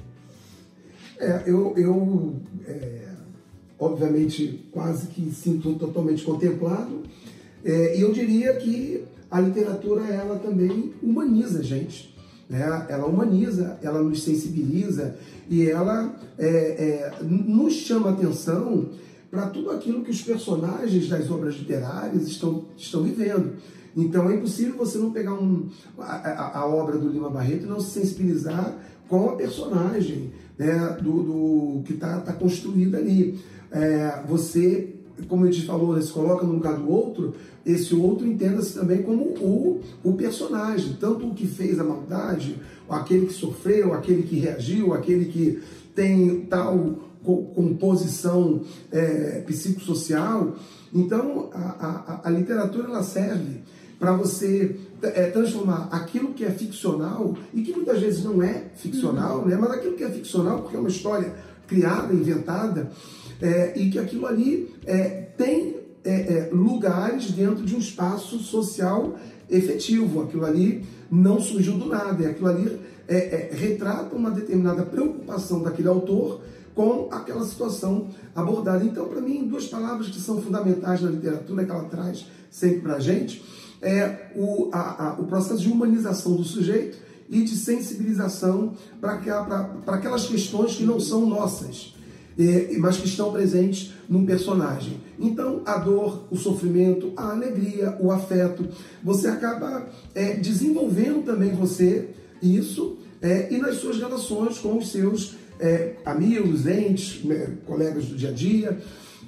É, 1.18 1.42
eu, 1.46 1.74
eu 1.76 2.36
é, 2.66 3.08
obviamente, 3.78 4.66
quase 4.70 5.08
que 5.08 5.30
sinto 5.32 5.74
totalmente 5.74 6.22
contemplado. 6.24 7.02
É, 7.64 7.98
e 7.98 8.00
eu 8.00 8.12
diria 8.12 8.54
que 8.56 9.04
a 9.30 9.40
literatura, 9.40 10.04
ela 10.04 10.38
também 10.38 10.94
humaniza 11.02 11.60
a 11.60 11.62
gente. 11.62 12.14
Né? 12.48 12.86
Ela 12.88 13.06
humaniza, 13.06 13.78
ela 13.82 14.02
nos 14.02 14.22
sensibiliza 14.22 15.16
e 15.50 15.68
ela 15.68 16.14
é, 16.38 16.48
é, 16.48 17.12
nos 17.22 17.74
chama 17.74 18.10
atenção 18.10 18.90
para 19.30 19.48
tudo 19.48 19.70
aquilo 19.70 20.04
que 20.04 20.10
os 20.10 20.22
personagens 20.22 21.08
das 21.08 21.30
obras 21.30 21.56
literárias 21.56 22.26
estão, 22.28 22.66
estão 22.76 23.02
vivendo. 23.02 23.54
Então 23.96 24.28
é 24.28 24.34
impossível 24.34 24.76
você 24.76 24.98
não 24.98 25.10
pegar 25.10 25.32
um, 25.32 25.68
a, 25.98 26.58
a, 26.58 26.66
obra 26.66 26.98
do 26.98 27.08
Lima 27.08 27.30
Barreto 27.30 27.64
e 27.64 27.68
não 27.68 27.80
se 27.80 27.98
sensibilizar 27.98 28.76
com 29.08 29.30
a 29.30 29.36
personagem 29.36 30.32
né, 30.58 30.98
do, 31.00 31.22
do 31.22 31.82
que 31.84 31.94
está 31.94 32.20
tá 32.20 32.34
construída 32.34 32.98
ali. 32.98 33.38
É, 33.70 34.22
você, 34.28 34.94
como 35.28 35.46
a 35.46 35.50
gente 35.50 35.66
falou, 35.66 35.94
né, 35.94 36.02
se 36.02 36.12
coloca 36.12 36.44
no 36.44 36.52
lugar 36.52 36.76
do 36.76 36.90
outro, 36.90 37.34
esse 37.64 37.94
outro 37.94 38.26
entenda-se 38.26 38.74
também 38.74 39.02
como 39.02 39.24
o, 39.24 39.80
o 40.04 40.12
personagem, 40.12 40.96
tanto 41.00 41.26
o 41.26 41.34
que 41.34 41.46
fez 41.46 41.80
a 41.80 41.84
maldade, 41.84 42.60
aquele 42.88 43.26
que 43.26 43.32
sofreu, 43.32 43.94
aquele 43.94 44.24
que 44.24 44.38
reagiu, 44.38 44.92
aquele 44.92 45.24
que 45.24 45.62
tem 45.94 46.42
tal 46.42 47.06
composição 47.24 48.60
é, 48.92 49.42
psicossocial. 49.46 50.54
Então, 50.94 51.50
a, 51.52 52.20
a, 52.22 52.28
a 52.28 52.30
literatura 52.30 52.86
ela 52.86 53.02
serve 53.02 53.62
para 53.98 54.12
você 54.12 54.76
é, 55.02 55.30
transformar 55.30 55.88
aquilo 55.90 56.32
que 56.32 56.44
é 56.44 56.50
ficcional, 56.50 57.36
e 57.52 57.62
que 57.62 57.72
muitas 57.72 58.00
vezes 58.00 58.24
não 58.24 58.42
é 58.42 58.64
ficcional, 58.76 59.40
uhum. 59.40 59.46
né, 59.46 59.56
mas 59.56 59.70
aquilo 59.70 59.96
que 59.96 60.04
é 60.04 60.10
ficcional, 60.10 60.62
porque 60.62 60.76
é 60.76 60.80
uma 60.80 60.88
história 60.88 61.34
criada, 61.66 62.12
inventada, 62.12 62.90
é, 63.40 63.78
e 63.78 63.90
que 63.90 63.98
aquilo 63.98 64.26
ali 64.26 64.74
é, 64.84 65.28
tem 65.36 65.76
é, 66.04 66.10
é, 66.10 66.50
lugares 66.52 67.30
dentro 67.30 67.64
de 67.64 67.74
um 67.74 67.78
espaço 67.78 68.38
social 68.38 69.16
efetivo. 69.50 70.22
Aquilo 70.22 70.44
ali 70.44 70.84
não 71.10 71.40
surgiu 71.40 71.74
do 71.74 71.86
nada, 71.86 72.28
aquilo 72.28 72.48
ali 72.48 72.80
é, 73.08 73.50
retrata 73.52 74.14
uma 74.14 74.30
determinada 74.30 74.82
preocupação 74.84 75.62
daquele 75.62 75.88
autor 75.88 76.40
com 76.74 77.08
aquela 77.10 77.44
situação 77.44 78.08
abordada. 78.34 78.84
Então, 78.84 79.06
para 79.08 79.20
mim, 79.20 79.48
duas 79.48 79.66
palavras 79.66 80.08
que 80.08 80.20
são 80.20 80.40
fundamentais 80.40 81.00
na 81.00 81.10
literatura 81.10 81.64
que 81.64 81.70
ela 81.70 81.84
traz 81.84 82.26
sempre 82.50 82.80
para 82.80 82.96
a 82.96 83.00
gente 83.00 83.42
é 83.82 84.30
o, 84.34 84.68
a, 84.72 85.08
a, 85.08 85.20
o 85.20 85.24
processo 85.24 85.60
de 85.60 85.70
humanização 85.70 86.34
do 86.34 86.44
sujeito 86.44 86.98
e 87.28 87.42
de 87.42 87.56
sensibilização 87.56 88.74
para 89.00 89.20
aquelas 89.86 90.26
questões 90.26 90.76
que 90.76 90.84
não 90.84 91.00
são 91.00 91.26
nossas, 91.26 91.94
é, 92.38 92.76
mas 92.78 92.96
que 92.96 93.06
estão 93.06 93.32
presentes 93.32 93.92
num 94.08 94.24
personagem. 94.24 95.00
Então, 95.18 95.62
a 95.64 95.78
dor, 95.78 96.24
o 96.30 96.36
sofrimento, 96.36 97.12
a 97.16 97.30
alegria, 97.30 97.96
o 98.00 98.10
afeto, 98.10 98.68
você 99.02 99.28
acaba 99.28 99.88
é, 100.14 100.34
desenvolvendo 100.34 101.24
também 101.24 101.50
você 101.52 102.08
isso 102.42 102.98
é, 103.20 103.52
e 103.52 103.58
nas 103.58 103.76
suas 103.76 103.98
relações 103.98 104.58
com 104.58 104.76
os 104.76 104.90
seus 104.92 105.36
é, 105.58 105.94
amigos, 106.04 106.66
entes, 106.66 107.22
colegas 107.66 108.04
do 108.06 108.16
dia 108.16 108.28
a 108.28 108.32
dia. 108.32 108.78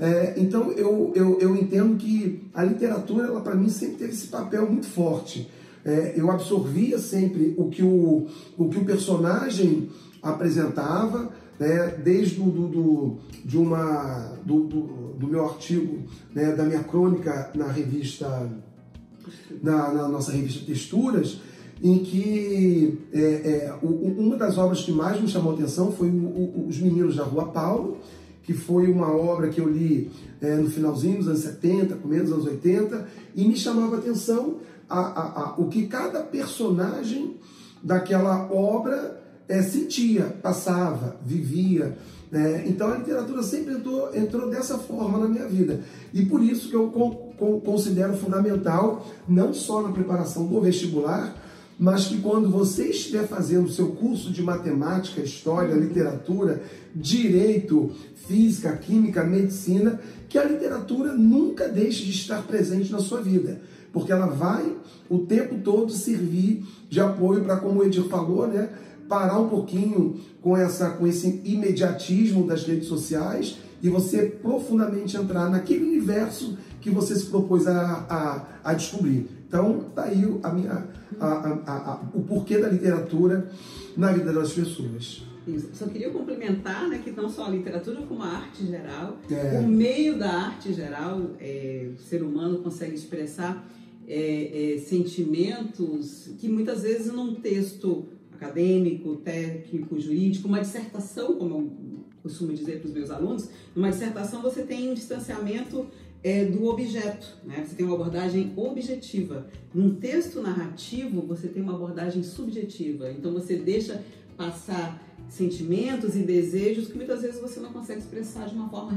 É, 0.01 0.35
então 0.37 0.71
eu, 0.73 1.13
eu, 1.15 1.39
eu 1.41 1.57
entendo 1.57 1.97
que 1.97 2.49
a 2.55 2.63
literatura, 2.63 3.27
ela 3.27 3.41
para 3.41 3.55
mim 3.55 3.69
sempre 3.69 3.97
teve 3.97 4.13
esse 4.13 4.29
papel 4.29 4.71
muito 4.71 4.87
forte. 4.87 5.51
É, 5.85 6.15
eu 6.17 6.31
absorvia 6.31 6.99
sempre 6.99 7.55
o 7.57 7.69
que 7.69 7.83
o, 7.83 8.27
o, 8.57 8.69
que 8.69 8.79
o 8.79 8.85
personagem 8.85 9.89
apresentava, 10.23 11.31
né, 11.59 11.99
desde 12.03 12.37
do, 12.37 12.69
do, 12.69 13.17
de 13.45 13.57
uma, 13.57 14.35
do, 14.45 14.65
do, 14.65 14.81
do 15.19 15.27
meu 15.27 15.45
artigo, 15.45 15.99
né, 16.35 16.53
da 16.53 16.65
minha 16.65 16.83
crônica 16.85 17.51
na 17.55 17.67
revista, 17.67 18.49
na, 19.63 19.93
na 19.93 20.09
nossa 20.09 20.31
revista 20.31 20.65
Texturas, 20.65 21.41
em 21.83 21.99
que 21.99 22.99
é, 23.13 23.21
é, 23.21 23.75
uma 23.83 24.37
das 24.37 24.59
obras 24.59 24.83
que 24.83 24.93
mais 24.93 25.21
me 25.21 25.29
chamou 25.29 25.55
atenção 25.55 25.93
foi 25.93 26.09
o, 26.09 26.13
o, 26.13 26.67
Os 26.69 26.79
Meninos 26.79 27.17
da 27.17 27.25
Rua 27.25 27.47
Paulo, 27.47 27.99
que 28.49 28.55
foi 28.55 28.91
uma 28.91 29.15
obra 29.15 29.51
que 29.51 29.61
eu 29.61 29.69
li 29.69 30.11
é, 30.41 30.57
no 30.57 30.71
finalzinho 30.71 31.19
dos 31.19 31.29
anos 31.29 31.41
70, 31.41 31.97
começo 31.97 32.25
dos 32.25 32.33
anos 32.33 32.47
80, 32.47 33.07
e 33.37 33.47
me 33.47 33.55
chamava 33.55 33.97
a 33.97 33.99
atenção 33.99 34.57
a, 34.89 35.01
a, 35.01 35.43
a, 35.43 35.55
o 35.59 35.69
que 35.69 35.87
cada 35.87 36.21
personagem 36.21 37.37
daquela 37.83 38.51
obra 38.51 39.23
é, 39.47 39.61
sentia, 39.61 40.35
passava, 40.43 41.19
vivia. 41.27 41.99
Né? 42.31 42.65
Então 42.67 42.91
a 42.91 42.97
literatura 42.97 43.43
sempre 43.43 43.75
entrou, 43.75 44.17
entrou 44.17 44.49
dessa 44.49 44.79
forma 44.79 45.19
na 45.19 45.29
minha 45.29 45.47
vida. 45.47 45.83
E 46.15 46.25
por 46.25 46.43
isso 46.43 46.71
que 46.71 46.75
eu 46.75 46.91
considero 47.63 48.17
fundamental, 48.17 49.07
não 49.29 49.53
só 49.53 49.83
na 49.83 49.93
preparação 49.93 50.47
do 50.47 50.59
vestibular, 50.59 51.37
mas 51.79 52.07
que 52.07 52.21
quando 52.21 52.51
você 52.51 52.89
estiver 52.89 53.27
fazendo 53.29 53.67
o 53.67 53.73
seu 53.73 53.93
curso 53.93 54.33
de 54.33 54.43
matemática, 54.43 55.21
história, 55.21 55.75
literatura, 55.75 56.61
direito, 56.93 57.93
física, 58.27 58.77
química, 58.77 59.23
medicina, 59.23 60.01
que 60.29 60.37
a 60.37 60.45
literatura 60.45 61.13
nunca 61.13 61.69
deixe 61.69 62.05
de 62.05 62.11
estar 62.11 62.43
presente 62.43 62.91
na 62.91 62.99
sua 62.99 63.21
vida, 63.21 63.61
porque 63.93 64.11
ela 64.11 64.27
vai 64.27 64.75
o 65.09 65.21
tempo 65.21 65.61
todo 65.63 65.93
servir 65.93 66.67
de 66.91 67.01
apoio 67.01 67.45
para, 67.45 67.57
como 67.57 67.81
o 67.81 67.85
Edir 67.85 68.05
falou, 68.05 68.49
né, 68.49 68.69
parar 69.09 69.39
um 69.39 69.49
pouquinho 69.49 70.21
com, 70.43 70.57
essa, 70.57 70.91
com 70.91 71.07
esse 71.07 71.41
imediatismo 71.45 72.47
das 72.47 72.65
redes 72.65 72.89
sociais 72.89 73.57
e 73.81 73.89
você 73.89 74.23
profundamente 74.27 75.17
entrar 75.17 75.49
naquele 75.49 75.85
universo 75.85 76.59
que 76.81 76.91
você 76.91 77.15
se 77.15 77.27
propôs 77.27 77.67
a, 77.67 78.07
a, 78.65 78.71
a 78.71 78.75
descobrir. 78.75 79.38
Então, 79.49 79.81
tá 79.95 80.05
aí 80.05 80.23
a 80.43 80.53
minha, 80.53 80.87
a, 81.19 81.27
a, 81.67 82.01
o 82.13 82.23
porquê 82.23 82.59
da 82.59 82.69
literatura 82.69 83.51
na 83.97 84.13
vida 84.13 84.31
das 84.31 84.53
pessoas. 84.53 85.23
Isso. 85.47 85.71
Só 85.73 85.87
queria 85.87 86.11
complementar 86.11 86.87
né, 86.87 87.01
que 87.03 87.11
não 87.11 87.31
só 87.31 87.47
a 87.47 87.49
literatura, 87.49 88.03
como 88.03 88.23
a 88.23 88.29
arte 88.29 88.67
geral, 88.67 89.17
é. 89.31 89.59
o 89.59 89.67
meio 89.67 90.19
da 90.19 90.31
arte 90.31 90.75
geral, 90.75 91.31
é, 91.41 91.89
o 91.95 91.99
ser 91.99 92.23
humano 92.23 92.59
consegue 92.59 92.95
expressar 92.95 93.67
é, 94.07 94.75
é 94.75 94.79
sentimentos 94.79 96.31
que 96.39 96.49
muitas 96.49 96.83
vezes 96.83 97.11
num 97.11 97.35
texto 97.37 98.07
acadêmico, 98.35 99.17
técnico, 99.17 99.99
jurídico, 99.99 100.47
uma 100.47 100.61
dissertação, 100.61 101.37
como 101.37 101.55
eu 101.55 101.73
costumo 102.23 102.53
dizer 102.53 102.81
para 102.81 102.89
os 102.89 102.95
meus 102.95 103.11
alunos, 103.11 103.49
numa 103.75 103.89
dissertação 103.89 104.43
você 104.43 104.63
tem 104.63 104.91
um 104.91 104.95
distanciamento 104.95 105.87
é, 106.23 106.45
do 106.45 106.67
objeto, 106.67 107.37
né? 107.45 107.65
Você 107.67 107.77
tem 107.77 107.87
uma 107.87 107.95
abordagem 107.95 108.53
objetiva. 108.57 109.47
Num 109.73 109.95
texto 109.95 110.41
narrativo, 110.41 111.23
você 111.23 111.49
tem 111.49 111.63
uma 111.63 111.75
abordagem 111.75 112.23
subjetiva. 112.23 113.11
Então 113.11 113.33
você 113.33 113.57
deixa 113.57 114.03
passar 114.37 115.03
sentimentos 115.29 116.17
e 116.17 116.21
desejos 116.21 116.89
que 116.89 116.97
muitas 116.97 117.23
vezes 117.23 117.41
você 117.41 117.61
não 117.61 117.73
consegue 117.73 118.01
expressar 118.01 118.49
de 118.49 118.55
uma 118.55 118.69
forma 118.69 118.93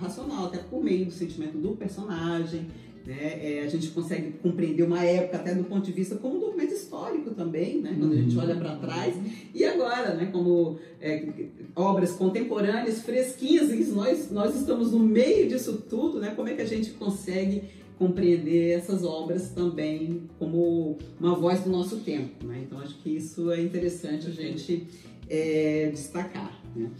racional, 0.00 0.46
até 0.46 0.58
por 0.58 0.82
meio 0.82 1.06
do 1.06 1.12
sentimento 1.12 1.58
do 1.58 1.70
personagem, 1.76 2.66
né? 3.06 3.58
É, 3.58 3.62
a 3.64 3.68
gente 3.68 3.88
consegue 3.88 4.32
compreender 4.42 4.82
uma 4.82 5.04
época 5.04 5.36
até 5.36 5.54
do 5.54 5.64
ponto 5.64 5.84
de 5.84 5.92
vista 5.92 6.16
como 6.16 6.36
um 6.36 6.40
documento 6.40 6.72
histórico 6.72 7.30
também, 7.32 7.80
né? 7.80 7.94
quando 7.98 8.12
a 8.12 8.16
gente 8.16 8.36
olha 8.38 8.56
para 8.56 8.76
trás. 8.76 9.14
E 9.54 9.64
agora, 9.64 10.14
né? 10.14 10.30
como 10.32 10.78
é, 11.00 11.28
obras 11.76 12.12
contemporâneas, 12.12 13.02
fresquinhas, 13.02 13.70
e 13.70 13.92
nós, 13.92 14.30
nós 14.30 14.56
estamos 14.56 14.92
no 14.92 15.00
meio 15.00 15.48
disso 15.48 15.84
tudo, 15.88 16.18
né? 16.18 16.32
como 16.34 16.48
é 16.48 16.54
que 16.54 16.62
a 16.62 16.66
gente 16.66 16.90
consegue 16.92 17.64
compreender 17.98 18.70
essas 18.70 19.04
obras 19.04 19.50
também 19.50 20.22
como 20.38 20.98
uma 21.20 21.34
voz 21.34 21.60
do 21.60 21.70
nosso 21.70 21.98
tempo. 21.98 22.46
Né? 22.46 22.62
Então, 22.66 22.78
acho 22.80 22.98
que 22.98 23.10
isso 23.10 23.50
é 23.50 23.60
interessante 23.60 24.26
a 24.26 24.30
gente 24.30 24.86
é, 25.28 25.90
destacar. 25.92 26.58
Né? 26.74 26.90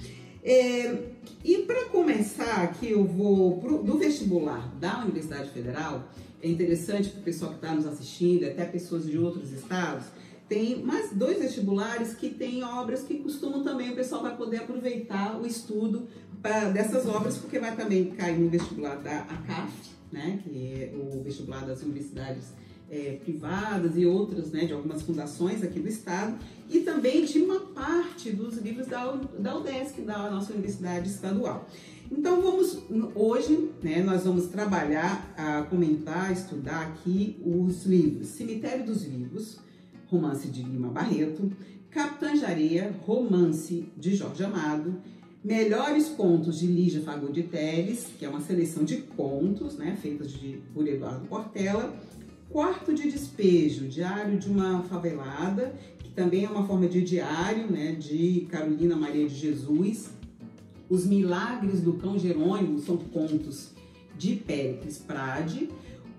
É, 0.47 0.99
e 1.43 1.59
para 1.67 1.87
começar 1.87 2.65
aqui, 2.65 2.91
eu 2.91 3.03
vou 3.03 3.59
pro, 3.63 3.83
do 3.83 3.97
vestibular 3.97 4.69
da 4.79 5.03
Universidade 5.03 5.49
Federal. 5.49 6.07
É 6.43 6.49
interessante 6.49 7.09
para 7.09 7.21
o 7.21 7.23
pessoal 7.23 7.53
que 7.53 7.57
está 7.57 7.75
nos 7.75 7.87
assistindo, 7.87 8.45
até 8.45 8.67
pessoas 8.67 9.07
de 9.07 9.17
outros 9.17 9.51
estados. 9.53 10.05
Tem 10.47 10.85
mais 10.85 11.13
dois 11.15 11.39
vestibulares 11.39 12.15
que 12.15 12.29
têm 12.29 12.63
obras 12.63 13.03
que 13.05 13.21
costumam 13.21 13.65
também, 13.65 13.93
o 13.93 13.97
pessoal 13.97 14.21
vai 14.21 14.37
poder 14.37 14.59
aproveitar 14.59 15.41
o 15.41 15.47
estudo 15.47 16.07
pra, 16.43 16.69
dessas 16.69 17.09
obras, 17.09 17.39
porque 17.39 17.59
vai 17.59 17.75
também 17.75 18.11
cair 18.11 18.39
no 18.39 18.51
vestibular 18.51 18.97
da 18.97 19.21
ACAF, 19.21 19.73
né, 20.13 20.39
que 20.45 20.75
é 20.75 20.95
o 20.95 21.23
vestibular 21.23 21.65
das 21.65 21.81
universidades 21.83 22.53
é, 22.95 23.19
privadas 23.25 23.97
e 23.97 24.07
outras, 24.07 24.53
né, 24.53 24.67
de 24.67 24.73
algumas 24.73 25.03
fundações 25.03 25.65
aqui 25.65 25.81
do 25.81 25.89
estado, 25.89 26.39
e 26.71 26.81
também 26.81 27.25
de 27.25 27.41
uma 27.41 27.59
parte 27.59 28.31
dos 28.31 28.57
livros 28.59 28.87
da, 28.87 29.05
da 29.39 29.59
UDESC, 29.59 30.03
da 30.03 30.31
nossa 30.31 30.53
Universidade 30.53 31.09
Estadual. 31.09 31.69
Então 32.11 32.41
vamos, 32.41 32.79
hoje, 33.17 33.71
né, 33.83 34.01
nós 34.01 34.23
vamos 34.23 34.47
trabalhar, 34.47 35.35
a 35.37 35.63
comentar, 35.63 36.33
estudar 36.33 36.83
aqui 36.83 37.37
os 37.45 37.85
livros 37.85 38.29
Cemitério 38.29 38.87
dos 38.87 39.03
Vivos, 39.03 39.59
romance 40.07 40.47
de 40.47 40.63
Lima 40.63 40.89
Barreto, 40.89 41.51
Capitã 41.91 42.37
Jareia, 42.37 42.95
romance 43.05 43.89
de 43.97 44.15
Jorge 44.15 44.45
Amado, 44.45 44.95
Melhores 45.43 46.09
Contos 46.09 46.59
de 46.59 46.67
Lígia 46.67 47.03
Fagundes 47.03 47.47
Teles, 47.51 48.07
que 48.19 48.25
é 48.25 48.29
uma 48.29 48.41
seleção 48.41 48.85
de 48.85 48.99
contos, 48.99 49.77
né, 49.77 49.99
feitas 50.01 50.31
de, 50.31 50.61
por 50.73 50.87
Eduardo 50.87 51.27
Portela, 51.27 51.95
Quarto 52.55 52.95
de 52.95 53.11
Despejo, 53.11 53.89
Diário 53.89 54.39
de 54.39 54.49
uma 54.49 54.85
Favelada, 54.85 55.75
que 55.99 56.11
também 56.11 56.45
é 56.45 56.49
uma 56.49 56.65
forma 56.65 56.87
de 56.87 57.03
diário, 57.03 57.69
né, 57.69 57.97
de 57.97 58.47
Carolina 58.49 58.95
Maria 58.95 59.27
de 59.29 59.35
Jesus. 59.35 60.11
Os 60.89 61.05
Milagres 61.05 61.81
do 61.81 61.95
Cão 61.95 62.17
Jerônimo 62.17 62.79
são 62.79 62.97
contos 62.97 63.73
de 64.17 64.37
Péricles 64.37 64.99
Prade. 64.99 65.69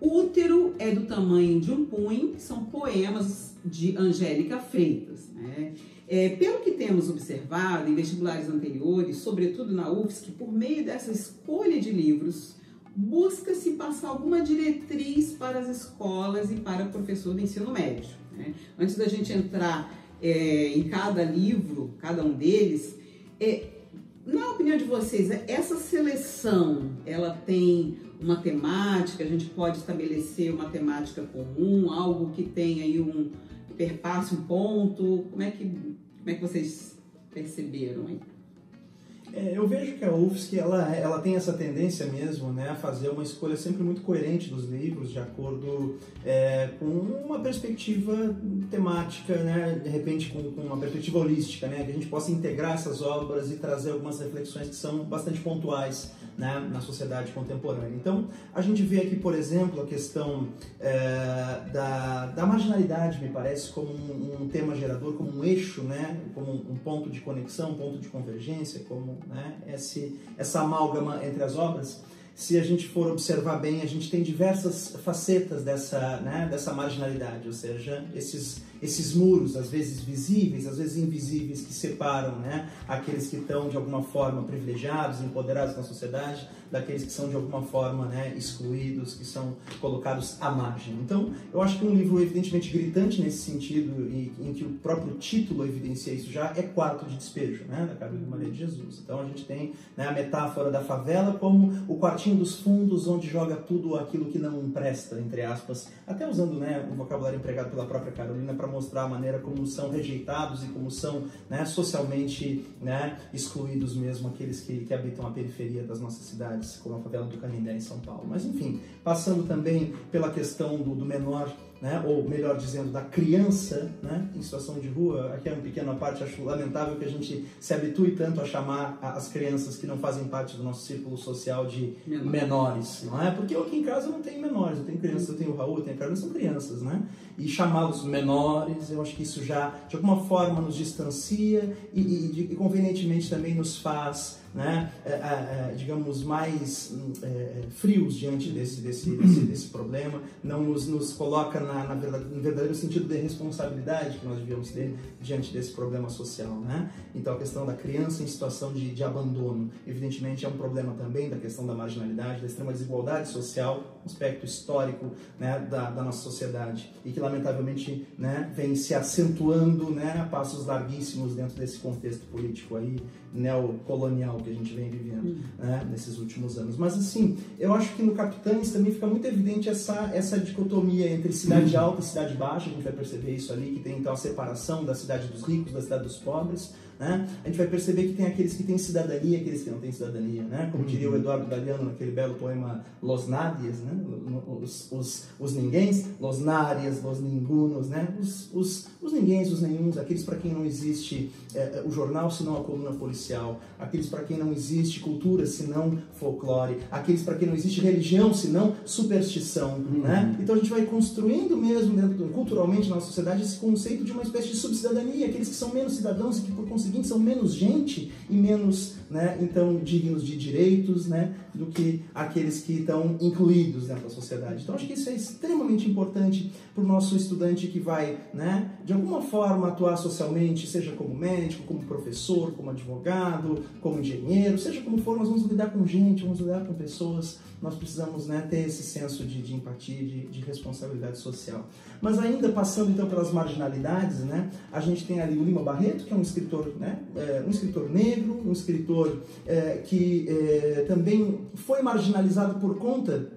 Útero 0.01 0.75
é 0.77 0.91
do 0.91 1.05
tamanho 1.05 1.61
de 1.61 1.71
um 1.71 1.85
punho, 1.85 2.33
que 2.33 2.41
são 2.41 2.65
poemas 2.65 3.55
de 3.63 3.95
Angélica 3.95 4.59
Freitas. 4.59 5.29
Né? 5.33 5.71
É, 6.05 6.27
pelo 6.27 6.59
que 6.59 6.71
temos 6.71 7.09
observado 7.09 7.89
em 7.89 7.95
vestibulares 7.95 8.49
anteriores, 8.49 9.19
sobretudo 9.19 9.71
na 9.71 9.89
UFSC, 9.89 10.31
por 10.31 10.51
meio 10.51 10.83
dessa 10.83 11.13
escolha 11.13 11.79
de 11.79 11.91
livros, 11.91 12.57
busca-se 12.95 13.71
passar 13.71 14.09
alguma 14.09 14.41
diretriz 14.41 15.33
para 15.33 15.59
as 15.59 15.67
escolas 15.67 16.51
e 16.51 16.55
para 16.55 16.85
o 16.85 16.89
professor 16.89 17.33
do 17.33 17.41
ensino 17.41 17.71
médio. 17.71 18.15
Né? 18.31 18.53
Antes 18.79 18.95
da 18.95 19.07
gente 19.07 19.33
entrar 19.33 19.93
é, 20.21 20.67
em 20.69 20.87
cada 20.87 21.23
livro, 21.23 21.93
cada 21.99 22.23
um 22.23 22.33
deles, 22.33 22.97
é, 23.39 23.67
na 24.25 24.51
opinião 24.51 24.77
de 24.77 24.85
vocês, 24.85 25.29
essa 25.29 25.75
seleção, 25.75 26.91
ela 27.05 27.31
tem 27.45 27.97
uma 28.19 28.37
temática, 28.37 29.23
a 29.23 29.27
gente 29.27 29.45
pode 29.47 29.77
estabelecer 29.77 30.53
uma 30.53 30.69
temática 30.69 31.21
comum, 31.21 31.91
algo 31.91 32.31
que 32.31 32.43
tenha 32.43 32.83
aí 32.83 32.99
um 32.99 33.29
perpasse 33.77 34.33
um 34.33 34.43
ponto, 34.43 35.25
como 35.29 35.43
é 35.43 35.51
que, 35.51 35.65
como 35.65 36.29
é 36.29 36.33
que 36.33 36.41
vocês 36.41 36.97
perceberam 37.29 38.07
aí? 38.07 38.19
É, 39.33 39.53
eu 39.55 39.67
vejo 39.67 39.97
que 39.97 40.05
a 40.05 40.13
UFSC 40.13 40.59
ela, 40.59 40.95
ela 40.95 41.19
tem 41.19 41.35
essa 41.35 41.53
tendência 41.53 42.05
mesmo 42.05 42.51
né, 42.53 42.69
a 42.69 42.75
fazer 42.75 43.09
uma 43.09 43.23
escolha 43.23 43.57
sempre 43.57 43.83
muito 43.83 44.01
coerente 44.01 44.49
dos 44.49 44.69
livros, 44.69 45.11
de 45.11 45.19
acordo 45.19 45.97
é, 46.25 46.69
com 46.79 46.85
uma 46.85 47.39
perspectiva 47.39 48.35
temática, 48.69 49.35
né, 49.37 49.79
de 49.83 49.89
repente 49.89 50.29
com, 50.29 50.51
com, 50.51 50.61
uma 50.61 50.77
perspectiva 50.77 51.19
holística, 51.19 51.67
né, 51.67 51.83
que 51.83 51.91
a 51.91 51.93
gente 51.93 52.07
possa 52.07 52.31
integrar 52.31 52.73
essas 52.73 53.01
obras 53.01 53.51
e 53.51 53.55
trazer 53.55 53.91
algumas 53.91 54.19
reflexões 54.19 54.69
que 54.69 54.75
são 54.75 55.03
bastante 55.03 55.39
pontuais 55.39 56.11
né, 56.37 56.67
na 56.71 56.81
sociedade 56.81 57.31
contemporânea. 57.31 57.95
Então, 57.95 58.27
a 58.53 58.61
gente 58.61 58.81
vê 58.83 58.99
aqui, 58.99 59.15
por 59.15 59.33
exemplo, 59.33 59.81
a 59.81 59.85
questão 59.85 60.49
é, 60.79 61.61
da, 61.71 62.27
da 62.27 62.45
marginalidade, 62.45 63.21
me 63.21 63.29
parece, 63.29 63.71
como 63.71 63.89
um, 63.89 64.41
um, 64.41 64.47
tema 64.47 64.75
gerador, 64.75 65.13
como 65.13 65.39
um 65.39 65.43
eixo, 65.43 65.83
né, 65.83 66.21
como 66.33 66.51
um 66.51 66.75
ponto 66.75 67.09
de 67.09 67.21
conexão, 67.21 67.71
um 67.71 67.75
ponto 67.75 67.99
de 67.99 68.07
convergência, 68.09 68.81
como 68.87 69.14
né, 69.27 69.57
esse, 69.67 70.19
essa 70.37 70.61
amálgama 70.61 71.25
entre 71.25 71.43
as 71.43 71.55
obras 71.55 72.03
se 72.35 72.59
a 72.59 72.63
gente 72.63 72.89
for 72.89 73.09
observar 73.09 73.61
bem, 73.61 73.81
a 73.81 73.85
gente 73.85 74.11
tem 74.11 74.21
diversas 74.21 74.93
facetas 75.05 75.63
dessa, 75.63 76.17
né, 76.17 76.49
dessa 76.51 76.73
marginalidade, 76.73 77.47
ou 77.47 77.53
seja, 77.53 78.05
esses 78.13 78.61
esses 78.81 79.13
muros, 79.13 79.55
às 79.55 79.69
vezes 79.69 80.01
visíveis, 80.01 80.67
às 80.67 80.77
vezes 80.77 80.97
invisíveis, 80.97 81.61
que 81.61 81.73
separam 81.73 82.37
né, 82.39 82.69
aqueles 82.87 83.27
que 83.27 83.37
estão 83.37 83.69
de 83.69 83.75
alguma 83.75 84.03
forma 84.03 84.43
privilegiados, 84.43 85.21
empoderados 85.21 85.75
na 85.75 85.83
sociedade, 85.83 86.47
daqueles 86.71 87.03
que 87.03 87.11
são 87.11 87.29
de 87.29 87.35
alguma 87.35 87.61
forma 87.61 88.05
né, 88.05 88.33
excluídos, 88.35 89.15
que 89.15 89.25
são 89.25 89.55
colocados 89.79 90.37
à 90.41 90.51
margem. 90.51 90.93
Então, 90.95 91.33
eu 91.53 91.61
acho 91.61 91.79
que 91.79 91.85
um 91.85 91.93
livro 91.93 92.21
evidentemente 92.21 92.69
gritante 92.71 93.21
nesse 93.21 93.37
sentido, 93.51 94.09
e 94.09 94.31
em 94.39 94.53
que 94.53 94.63
o 94.63 94.69
próprio 94.73 95.15
título 95.15 95.65
evidencia 95.65 96.13
isso 96.13 96.31
já, 96.31 96.53
é 96.55 96.61
Quarto 96.61 97.05
de 97.05 97.15
Despejo, 97.15 97.65
né, 97.65 97.85
da 97.87 97.95
Carolina 97.95 98.27
Maria 98.27 98.51
de 98.51 98.57
Jesus. 98.57 99.01
Então, 99.03 99.19
a 99.19 99.25
gente 99.25 99.45
tem 99.45 99.73
né, 99.95 100.07
a 100.07 100.11
metáfora 100.11 100.71
da 100.71 100.81
favela 100.81 101.33
como 101.33 101.85
o 101.87 101.97
quartinho 101.97 102.37
dos 102.37 102.59
fundos, 102.59 103.07
onde 103.07 103.27
joga 103.27 103.55
tudo 103.55 103.95
aquilo 103.95 104.25
que 104.25 104.39
não 104.39 104.69
presta, 104.71 105.19
entre 105.19 105.41
aspas, 105.41 105.89
até 106.07 106.27
usando 106.27 106.59
né, 106.59 106.87
o 106.91 106.95
vocabulário 106.95 107.37
empregado 107.37 107.69
pela 107.69 107.85
própria 107.85 108.11
Carolina 108.11 108.53
para 108.53 108.67
mostrar 108.67 109.03
a 109.03 109.07
maneira 109.07 109.39
como 109.39 109.65
são 109.65 109.89
rejeitados 109.89 110.63
e 110.63 110.67
como 110.67 110.89
são 110.89 111.23
né, 111.49 111.65
socialmente 111.65 112.65
né, 112.81 113.17
excluídos 113.33 113.95
mesmo 113.95 114.29
aqueles 114.29 114.61
que, 114.61 114.85
que 114.85 114.93
habitam 114.93 115.27
a 115.27 115.31
periferia 115.31 115.83
das 115.83 115.99
nossas 115.99 116.25
cidades, 116.25 116.54
como 116.83 116.95
a 116.95 116.99
favela 116.99 117.25
do 117.25 117.37
Canindé 117.37 117.75
em 117.75 117.79
São 117.79 117.99
Paulo. 117.99 118.25
Mas 118.27 118.45
enfim, 118.45 118.79
passando 119.03 119.47
também 119.47 119.93
pela 120.11 120.31
questão 120.31 120.77
do, 120.77 120.95
do 120.95 121.05
menor 121.05 121.51
né, 121.81 122.01
ou 122.05 122.27
melhor 122.27 122.57
dizendo, 122.57 122.91
da 122.91 123.01
criança 123.01 123.91
né, 124.01 124.27
em 124.35 124.41
situação 124.41 124.79
de 124.79 124.87
rua. 124.87 125.33
Aqui 125.33 125.49
é 125.49 125.53
uma 125.53 125.61
pequena 125.61 125.93
parte, 125.93 126.23
acho 126.23 126.43
lamentável 126.43 126.95
que 126.95 127.05
a 127.05 127.07
gente 127.07 127.45
se 127.59 127.73
habitue 127.73 128.11
tanto 128.11 128.41
a 128.41 128.45
chamar 128.45 128.97
as 129.01 129.27
crianças 129.27 129.77
que 129.77 129.85
não 129.85 129.97
fazem 129.97 130.25
parte 130.25 130.57
do 130.57 130.63
nosso 130.63 130.85
círculo 130.85 131.17
social 131.17 131.65
de 131.65 131.95
menores, 132.07 132.31
menores 132.31 133.03
não 133.03 133.21
é? 133.21 133.31
Porque 133.31 133.55
eu 133.55 133.63
aqui 133.63 133.77
em 133.77 133.83
casa 133.83 134.09
não 134.09 134.21
tenho 134.21 134.41
menores, 134.41 134.79
eu 134.79 134.85
tenho 134.85 134.97
crianças, 134.97 135.29
eu 135.29 135.35
tenho 135.35 135.51
o 135.51 135.55
Raul, 135.55 135.77
eu 135.77 135.83
tenho 135.83 135.95
a 135.95 135.99
Carolina, 135.99 136.21
são 136.21 136.31
crianças, 136.31 136.81
né? 136.81 137.03
E 137.37 137.47
chamá-los 137.47 138.03
menores, 138.03 138.89
eu 138.89 139.01
acho 139.01 139.15
que 139.15 139.23
isso 139.23 139.43
já, 139.43 139.75
de 139.89 139.95
alguma 139.95 140.23
forma, 140.23 140.61
nos 140.61 140.75
distancia 140.75 141.77
e, 141.93 142.01
e, 142.01 142.47
e 142.51 142.55
convenientemente 142.55 143.29
também 143.29 143.53
nos 143.53 143.77
faz 143.77 144.39
né, 144.55 144.89
é, 145.05 145.11
é, 145.11 145.15
é, 145.15 145.75
digamos, 145.75 146.23
mais 146.23 146.93
hum, 146.93 147.11
é, 147.21 147.27
é, 147.27 147.63
frios 147.69 148.15
diante 148.15 148.49
desse, 148.51 148.79
desse, 148.79 149.09
desse, 149.09 149.41
desse, 149.43 149.67
problema, 149.67 150.21
não 150.41 150.63
nos, 150.63 150.87
nos 150.87 151.11
coloca 151.11 151.59
na, 151.59 151.83
na 151.83 151.95
verdade, 151.95 152.23
no 152.23 152.41
verdadeiro 152.41 152.73
sentido 152.73 153.05
de 153.05 153.17
responsabilidade 153.17 154.17
que 154.17 154.25
nós 154.25 154.37
devíamos 154.37 154.71
ter 154.71 154.95
diante 155.21 155.51
desse 155.51 155.73
problema 155.73 156.09
social. 156.09 156.55
Né? 156.61 156.89
Então, 157.13 157.33
a 157.33 157.37
questão 157.37 157.65
da 157.65 157.73
criança 157.73 158.23
em 158.23 158.27
situação 158.27 158.71
de, 158.71 158.95
de 158.95 159.03
abandono, 159.03 159.69
evidentemente, 159.85 160.45
é 160.45 160.47
um 160.47 160.55
problema 160.55 160.93
também 160.93 161.29
da 161.29 161.35
questão 161.35 161.67
da 161.67 161.73
marginalidade, 161.73 162.39
da 162.39 162.47
extrema 162.47 162.71
desigualdade 162.71 163.27
social, 163.27 163.99
um 164.03 164.05
aspecto 164.05 164.45
histórico 164.45 165.11
né, 165.37 165.67
da, 165.69 165.89
da 165.89 166.01
nossa 166.01 166.21
sociedade 166.23 166.93
e 167.03 167.11
que, 167.11 167.19
lamentavelmente, 167.19 168.07
né, 168.17 168.49
vem 168.55 168.73
se 168.73 168.93
acentuando 168.93 169.89
né, 169.89 170.17
a 170.21 170.23
passos 170.23 170.65
larguíssimos 170.65 171.35
dentro 171.35 171.57
desse 171.57 171.77
contexto 171.79 172.25
político 172.27 172.77
aí 172.77 172.95
neocolonial 173.33 174.39
que 174.45 174.51
a 174.51 174.53
gente 174.53 174.73
vem 174.73 174.89
vivendo 174.89 175.25
uhum. 175.25 175.41
né, 175.57 175.87
nesses 175.89 176.17
últimos 176.17 176.57
anos. 176.57 176.77
Mas 176.77 176.93
assim, 176.93 177.37
eu 177.59 177.73
acho 177.73 177.93
que 177.95 178.03
no 178.03 178.13
Capitães 178.13 178.71
também 178.71 178.93
fica 178.93 179.07
muito 179.07 179.25
evidente 179.25 179.67
essa, 179.67 180.11
essa 180.13 180.39
dicotomia 180.39 181.11
entre 181.11 181.33
cidade 181.33 181.75
uhum. 181.75 181.81
alta 181.81 182.01
e 182.01 182.05
cidade 182.05 182.35
baixa, 182.35 182.69
a 182.69 182.73
gente 182.73 182.83
vai 182.83 182.93
perceber 182.93 183.31
isso 183.31 183.51
ali, 183.51 183.71
que 183.71 183.79
tem 183.81 183.97
então 183.97 184.13
a 184.13 184.17
separação 184.17 184.85
da 184.85 184.93
cidade 184.93 185.27
dos 185.27 185.43
ricos, 185.43 185.73
da 185.73 185.81
cidade 185.81 186.03
dos 186.03 186.17
pobres, 186.17 186.73
né? 186.99 187.27
A 187.43 187.47
gente 187.47 187.57
vai 187.57 187.67
perceber 187.67 188.07
que 188.07 188.13
tem 188.13 188.25
aqueles 188.25 188.53
que 188.53 188.63
têm 188.63 188.77
cidadania 188.77 189.37
e 189.37 189.41
aqueles 189.41 189.63
que 189.63 189.69
não 189.69 189.79
têm 189.79 189.91
cidadania, 189.91 190.43
né? 190.43 190.69
Como 190.71 190.85
diria 190.85 191.09
o 191.09 191.11
uhum. 191.11 191.17
Eduardo 191.17 191.45
Galeano 191.47 191.85
naquele 191.85 192.11
belo 192.11 192.35
poema 192.35 192.83
Los 193.01 193.27
Nadies, 193.27 193.79
né? 193.79 193.91
Os, 194.65 194.91
os, 194.91 195.23
os 195.39 195.53
ninguéms, 195.53 196.05
Los 196.19 196.39
Narias, 196.39 197.03
Los 197.03 197.21
Ningunos, 197.21 197.87
né? 197.87 198.07
Os, 198.19 198.49
os, 198.51 198.87
os 199.01 199.13
ninguéms, 199.13 199.51
os 199.51 199.61
nenhuns, 199.61 199.97
aqueles 199.97 200.23
para 200.23 200.37
quem 200.37 200.51
não 200.51 200.65
existe 200.65 201.31
é, 201.53 201.83
o 201.85 201.91
jornal 201.91 202.31
senão 202.31 202.57
a 202.57 202.63
coluna 202.63 202.91
policial, 202.91 203.61
aqueles 203.79 204.07
para 204.07 204.23
quem 204.23 204.37
não 204.37 204.51
existe 204.51 204.99
cultura 204.99 205.45
senão 205.45 205.99
folclore, 206.13 206.77
aqueles 206.91 207.21
para 207.21 207.35
quem 207.35 207.47
não 207.47 207.55
existe 207.55 207.79
religião 207.79 208.33
senão 208.33 208.75
superstição, 208.85 209.75
uhum. 209.75 210.01
né? 210.01 210.35
Então 210.39 210.55
a 210.55 210.57
gente 210.57 210.69
vai 210.69 210.85
construindo 210.85 211.55
mesmo 211.55 211.95
dentro, 211.95 212.27
culturalmente 212.29 212.89
na 212.89 212.95
nossa 212.95 213.07
sociedade 213.07 213.43
esse 213.43 213.57
conceito 213.57 214.03
de 214.03 214.11
uma 214.11 214.23
espécie 214.23 214.49
de 214.49 214.55
subcidadania, 214.55 215.27
aqueles 215.27 215.47
que 215.47 215.55
são 215.55 215.73
menos 215.73 215.95
cidadãos 215.95 216.39
e 216.39 216.41
que 216.41 216.51
por 216.51 216.67
conseguinte 216.67 217.07
são 217.07 217.19
menos 217.19 217.53
gente 217.53 218.11
e 218.29 218.35
menos, 218.35 218.95
né, 219.09 219.37
então, 219.41 219.77
dignos 219.77 220.25
de 220.25 220.35
direitos, 220.35 221.07
né, 221.07 221.35
do 221.53 221.67
que 221.67 222.01
aqueles 222.13 222.61
que 222.61 222.73
estão 222.79 223.17
incluídos 223.21 223.87
dentro 223.87 224.03
da 224.03 224.09
sociedade. 224.09 224.54
Então, 224.63 224.75
acho 224.75 224.87
que 224.87 224.93
isso 224.93 225.09
é 225.09 225.13
extremamente 225.13 225.89
importante 225.89 226.51
para 226.73 226.83
o 226.83 226.87
nosso 226.87 227.15
estudante 227.15 227.67
que 227.67 227.79
vai, 227.79 228.17
né, 228.33 228.71
de 228.83 228.93
alguma 228.93 229.21
forma 229.21 229.67
atuar 229.67 229.97
socialmente, 229.97 230.67
seja 230.67 230.91
como 230.91 231.15
médico, 231.15 231.63
como 231.63 231.83
professor, 231.83 232.51
como 232.51 232.69
advogado, 232.69 233.63
como 233.81 233.99
engenheiro, 233.99 234.57
seja 234.57 234.81
como 234.81 234.97
for, 234.97 235.17
nós 235.17 235.27
vamos 235.27 235.43
lidar 235.45 235.71
com 235.71 235.85
gente, 235.85 236.23
vamos 236.23 236.39
lidar 236.39 236.65
com 236.65 236.73
pessoas, 236.73 237.39
nós 237.61 237.75
precisamos 237.75 238.27
né, 238.27 238.45
ter 238.49 238.67
esse 238.67 238.83
senso 238.83 239.23
de, 239.23 239.41
de 239.41 239.55
empatia, 239.55 240.03
de, 240.03 240.27
de, 240.27 240.41
responsabilidade 240.41 241.17
social. 241.17 241.67
Mas 242.01 242.19
ainda 242.19 242.49
passando 242.49 242.91
então 242.91 243.07
pelas 243.07 243.31
marginalidades, 243.31 244.19
né, 244.19 244.49
a 244.71 244.79
gente 244.79 245.05
tem 245.05 245.21
ali 245.21 245.37
o 245.37 245.43
Lima 245.43 245.63
Barreto, 245.63 246.05
que 246.05 246.13
é 246.13 246.15
um 246.15 246.21
escritor, 246.21 246.73
né, 246.79 246.99
é, 247.15 247.43
um 247.45 247.49
escritor 247.49 247.89
negro, 247.89 248.41
um 248.45 248.51
escritor 248.51 249.21
é, 249.47 249.81
que 249.83 250.27
é, 250.29 250.85
também 250.87 251.39
foi 251.55 251.81
marginalizado 251.81 252.59
por 252.59 252.77
conta 252.77 253.34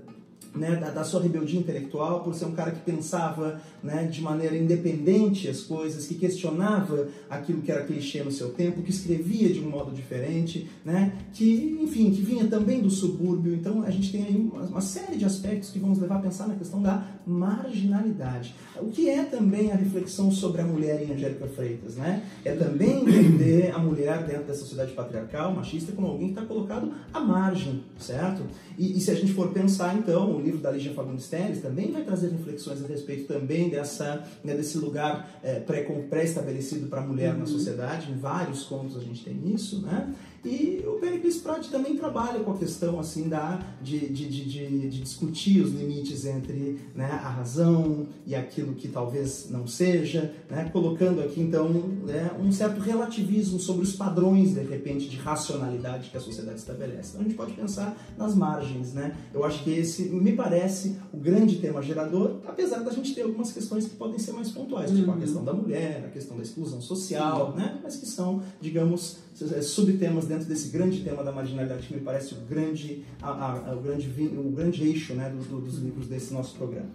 né, 0.54 0.76
da, 0.76 0.90
da, 0.90 1.04
sua 1.04 1.20
rebeldia 1.20 1.58
intelectual, 1.58 2.20
por 2.20 2.34
ser 2.34 2.46
um 2.46 2.52
cara 2.52 2.70
que 2.70 2.80
pensava 2.80 3.60
né, 3.82 4.04
de 4.04 4.20
maneira 4.20 4.56
independente 4.56 5.48
as 5.48 5.60
coisas, 5.60 6.06
que 6.06 6.14
questionava 6.14 7.08
aquilo 7.28 7.62
que 7.62 7.70
era 7.70 7.84
clichê 7.84 8.22
no 8.22 8.30
seu 8.30 8.50
tempo, 8.50 8.82
que 8.82 8.90
escrevia 8.90 9.48
de 9.52 9.60
um 9.60 9.70
modo 9.70 9.92
diferente, 9.92 10.68
né, 10.84 11.12
que, 11.32 11.78
enfim, 11.80 12.10
que 12.10 12.22
vinha 12.22 12.46
também 12.46 12.80
do 12.80 12.90
subúrbio. 12.90 13.54
Então 13.54 13.82
a 13.82 13.90
gente 13.90 14.10
tem 14.10 14.24
aí 14.24 14.36
uma, 14.36 14.62
uma 14.62 14.80
série 14.80 15.16
de 15.16 15.24
aspectos 15.24 15.70
que 15.70 15.78
vamos 15.78 15.98
levar 15.98 16.16
a 16.16 16.22
pensar 16.22 16.48
na 16.48 16.54
questão 16.54 16.82
da 16.82 17.06
marginalidade. 17.28 18.54
O 18.80 18.86
que 18.86 19.08
é 19.08 19.22
também 19.24 19.70
a 19.70 19.74
reflexão 19.74 20.30
sobre 20.30 20.62
a 20.62 20.64
mulher 20.64 21.02
em 21.02 21.12
Angélica 21.12 21.46
Freitas, 21.46 21.96
né? 21.96 22.24
É 22.44 22.54
também 22.54 23.00
entender 23.02 23.70
a 23.74 23.78
mulher 23.78 24.24
dentro 24.24 24.44
dessa 24.44 24.60
sociedade 24.60 24.92
patriarcal, 24.92 25.54
machista, 25.54 25.92
como 25.92 26.06
alguém 26.06 26.28
que 26.28 26.34
está 26.34 26.46
colocado 26.46 26.92
à 27.12 27.20
margem, 27.20 27.84
certo? 27.98 28.42
E, 28.78 28.96
e, 28.96 29.00
se 29.00 29.10
a 29.10 29.14
gente 29.14 29.32
for 29.32 29.48
pensar, 29.52 29.96
então, 29.96 30.36
o 30.36 30.40
livro 30.40 30.60
da 30.60 30.70
Lígia 30.70 30.94
Fagundes 30.94 31.28
Telles 31.28 31.60
também 31.60 31.92
vai 31.92 32.02
trazer 32.02 32.30
reflexões 32.30 32.82
a 32.82 32.86
respeito 32.86 33.26
também 33.26 33.68
dessa, 33.68 34.24
né, 34.42 34.54
desse 34.54 34.78
lugar 34.78 35.38
é, 35.42 35.60
pré-estabelecido 35.60 36.86
para 36.86 37.00
a 37.00 37.06
mulher 37.06 37.34
uhum. 37.34 37.40
na 37.40 37.46
sociedade. 37.46 38.10
Em 38.10 38.16
vários 38.16 38.62
contos 38.64 38.96
a 38.96 39.00
gente 39.00 39.24
tem 39.24 39.52
isso, 39.52 39.82
né? 39.82 40.14
E 40.44 40.84
o 40.86 40.92
Pericles 41.00 41.38
Prati 41.38 41.70
também 41.70 41.96
trabalha 41.96 42.40
com 42.40 42.52
a 42.52 42.56
questão 42.56 43.00
assim 43.00 43.28
da, 43.28 43.60
de, 43.82 43.98
de, 44.08 44.28
de, 44.28 44.44
de, 44.44 45.00
discutir 45.00 45.62
os 45.62 45.72
limites 45.72 46.24
entre 46.24 46.78
né, 46.94 47.10
a 47.10 47.28
razão 47.28 48.06
e 48.26 48.34
aquilo 48.34 48.74
que 48.74 48.88
talvez 48.88 49.48
não 49.50 49.66
seja, 49.66 50.34
né, 50.48 50.70
colocando 50.72 51.20
aqui 51.20 51.40
então 51.40 51.68
né, 51.68 52.30
um 52.40 52.52
certo 52.52 52.80
relativismo 52.80 53.58
sobre 53.58 53.82
os 53.82 53.94
padrões, 53.94 54.54
de 54.54 54.62
repente, 54.62 55.08
de 55.08 55.16
racionalidade 55.16 56.10
que 56.10 56.16
a 56.16 56.20
sociedade 56.20 56.58
estabelece. 56.58 57.10
Então 57.10 57.20
a 57.20 57.24
gente 57.24 57.36
pode 57.36 57.52
pensar 57.52 57.96
nas 58.16 58.34
margens. 58.34 58.94
Né? 58.94 59.16
Eu 59.34 59.44
acho 59.44 59.64
que 59.64 59.70
esse 59.70 60.02
me 60.04 60.32
parece 60.32 60.96
o 61.12 61.16
grande 61.16 61.56
tema 61.56 61.82
gerador, 61.82 62.36
apesar 62.46 62.78
da 62.78 62.92
gente 62.92 63.14
ter 63.14 63.22
algumas 63.22 63.52
questões 63.52 63.86
que 63.86 63.96
podem 63.96 64.18
ser 64.18 64.32
mais 64.32 64.50
pontuais, 64.50 64.90
tipo 64.90 65.10
a 65.10 65.14
uhum. 65.14 65.20
questão 65.20 65.44
da 65.44 65.52
mulher, 65.52 66.04
a 66.06 66.10
questão 66.10 66.36
da 66.36 66.42
exclusão 66.42 66.80
social, 66.80 67.54
né, 67.56 67.80
mas 67.82 67.96
que 67.96 68.06
são, 68.06 68.42
digamos, 68.60 69.18
subtemas 69.62 70.26
dentro 70.26 70.46
desse 70.46 70.68
grande 70.70 71.02
tema 71.02 71.22
da 71.22 71.32
marginalidade 71.32 71.86
que 71.86 71.94
me 71.94 72.00
parece 72.00 72.34
o 72.34 72.38
grande, 72.48 73.04
a, 73.20 73.70
a, 73.70 73.74
o, 73.74 73.80
grande 73.80 74.08
o 74.08 74.50
grande 74.50 74.84
eixo 74.84 75.14
né, 75.14 75.30
do, 75.30 75.42
do, 75.44 75.60
dos 75.60 75.78
livros 75.78 76.06
desse 76.06 76.32
nosso 76.32 76.56
programa. 76.56 76.88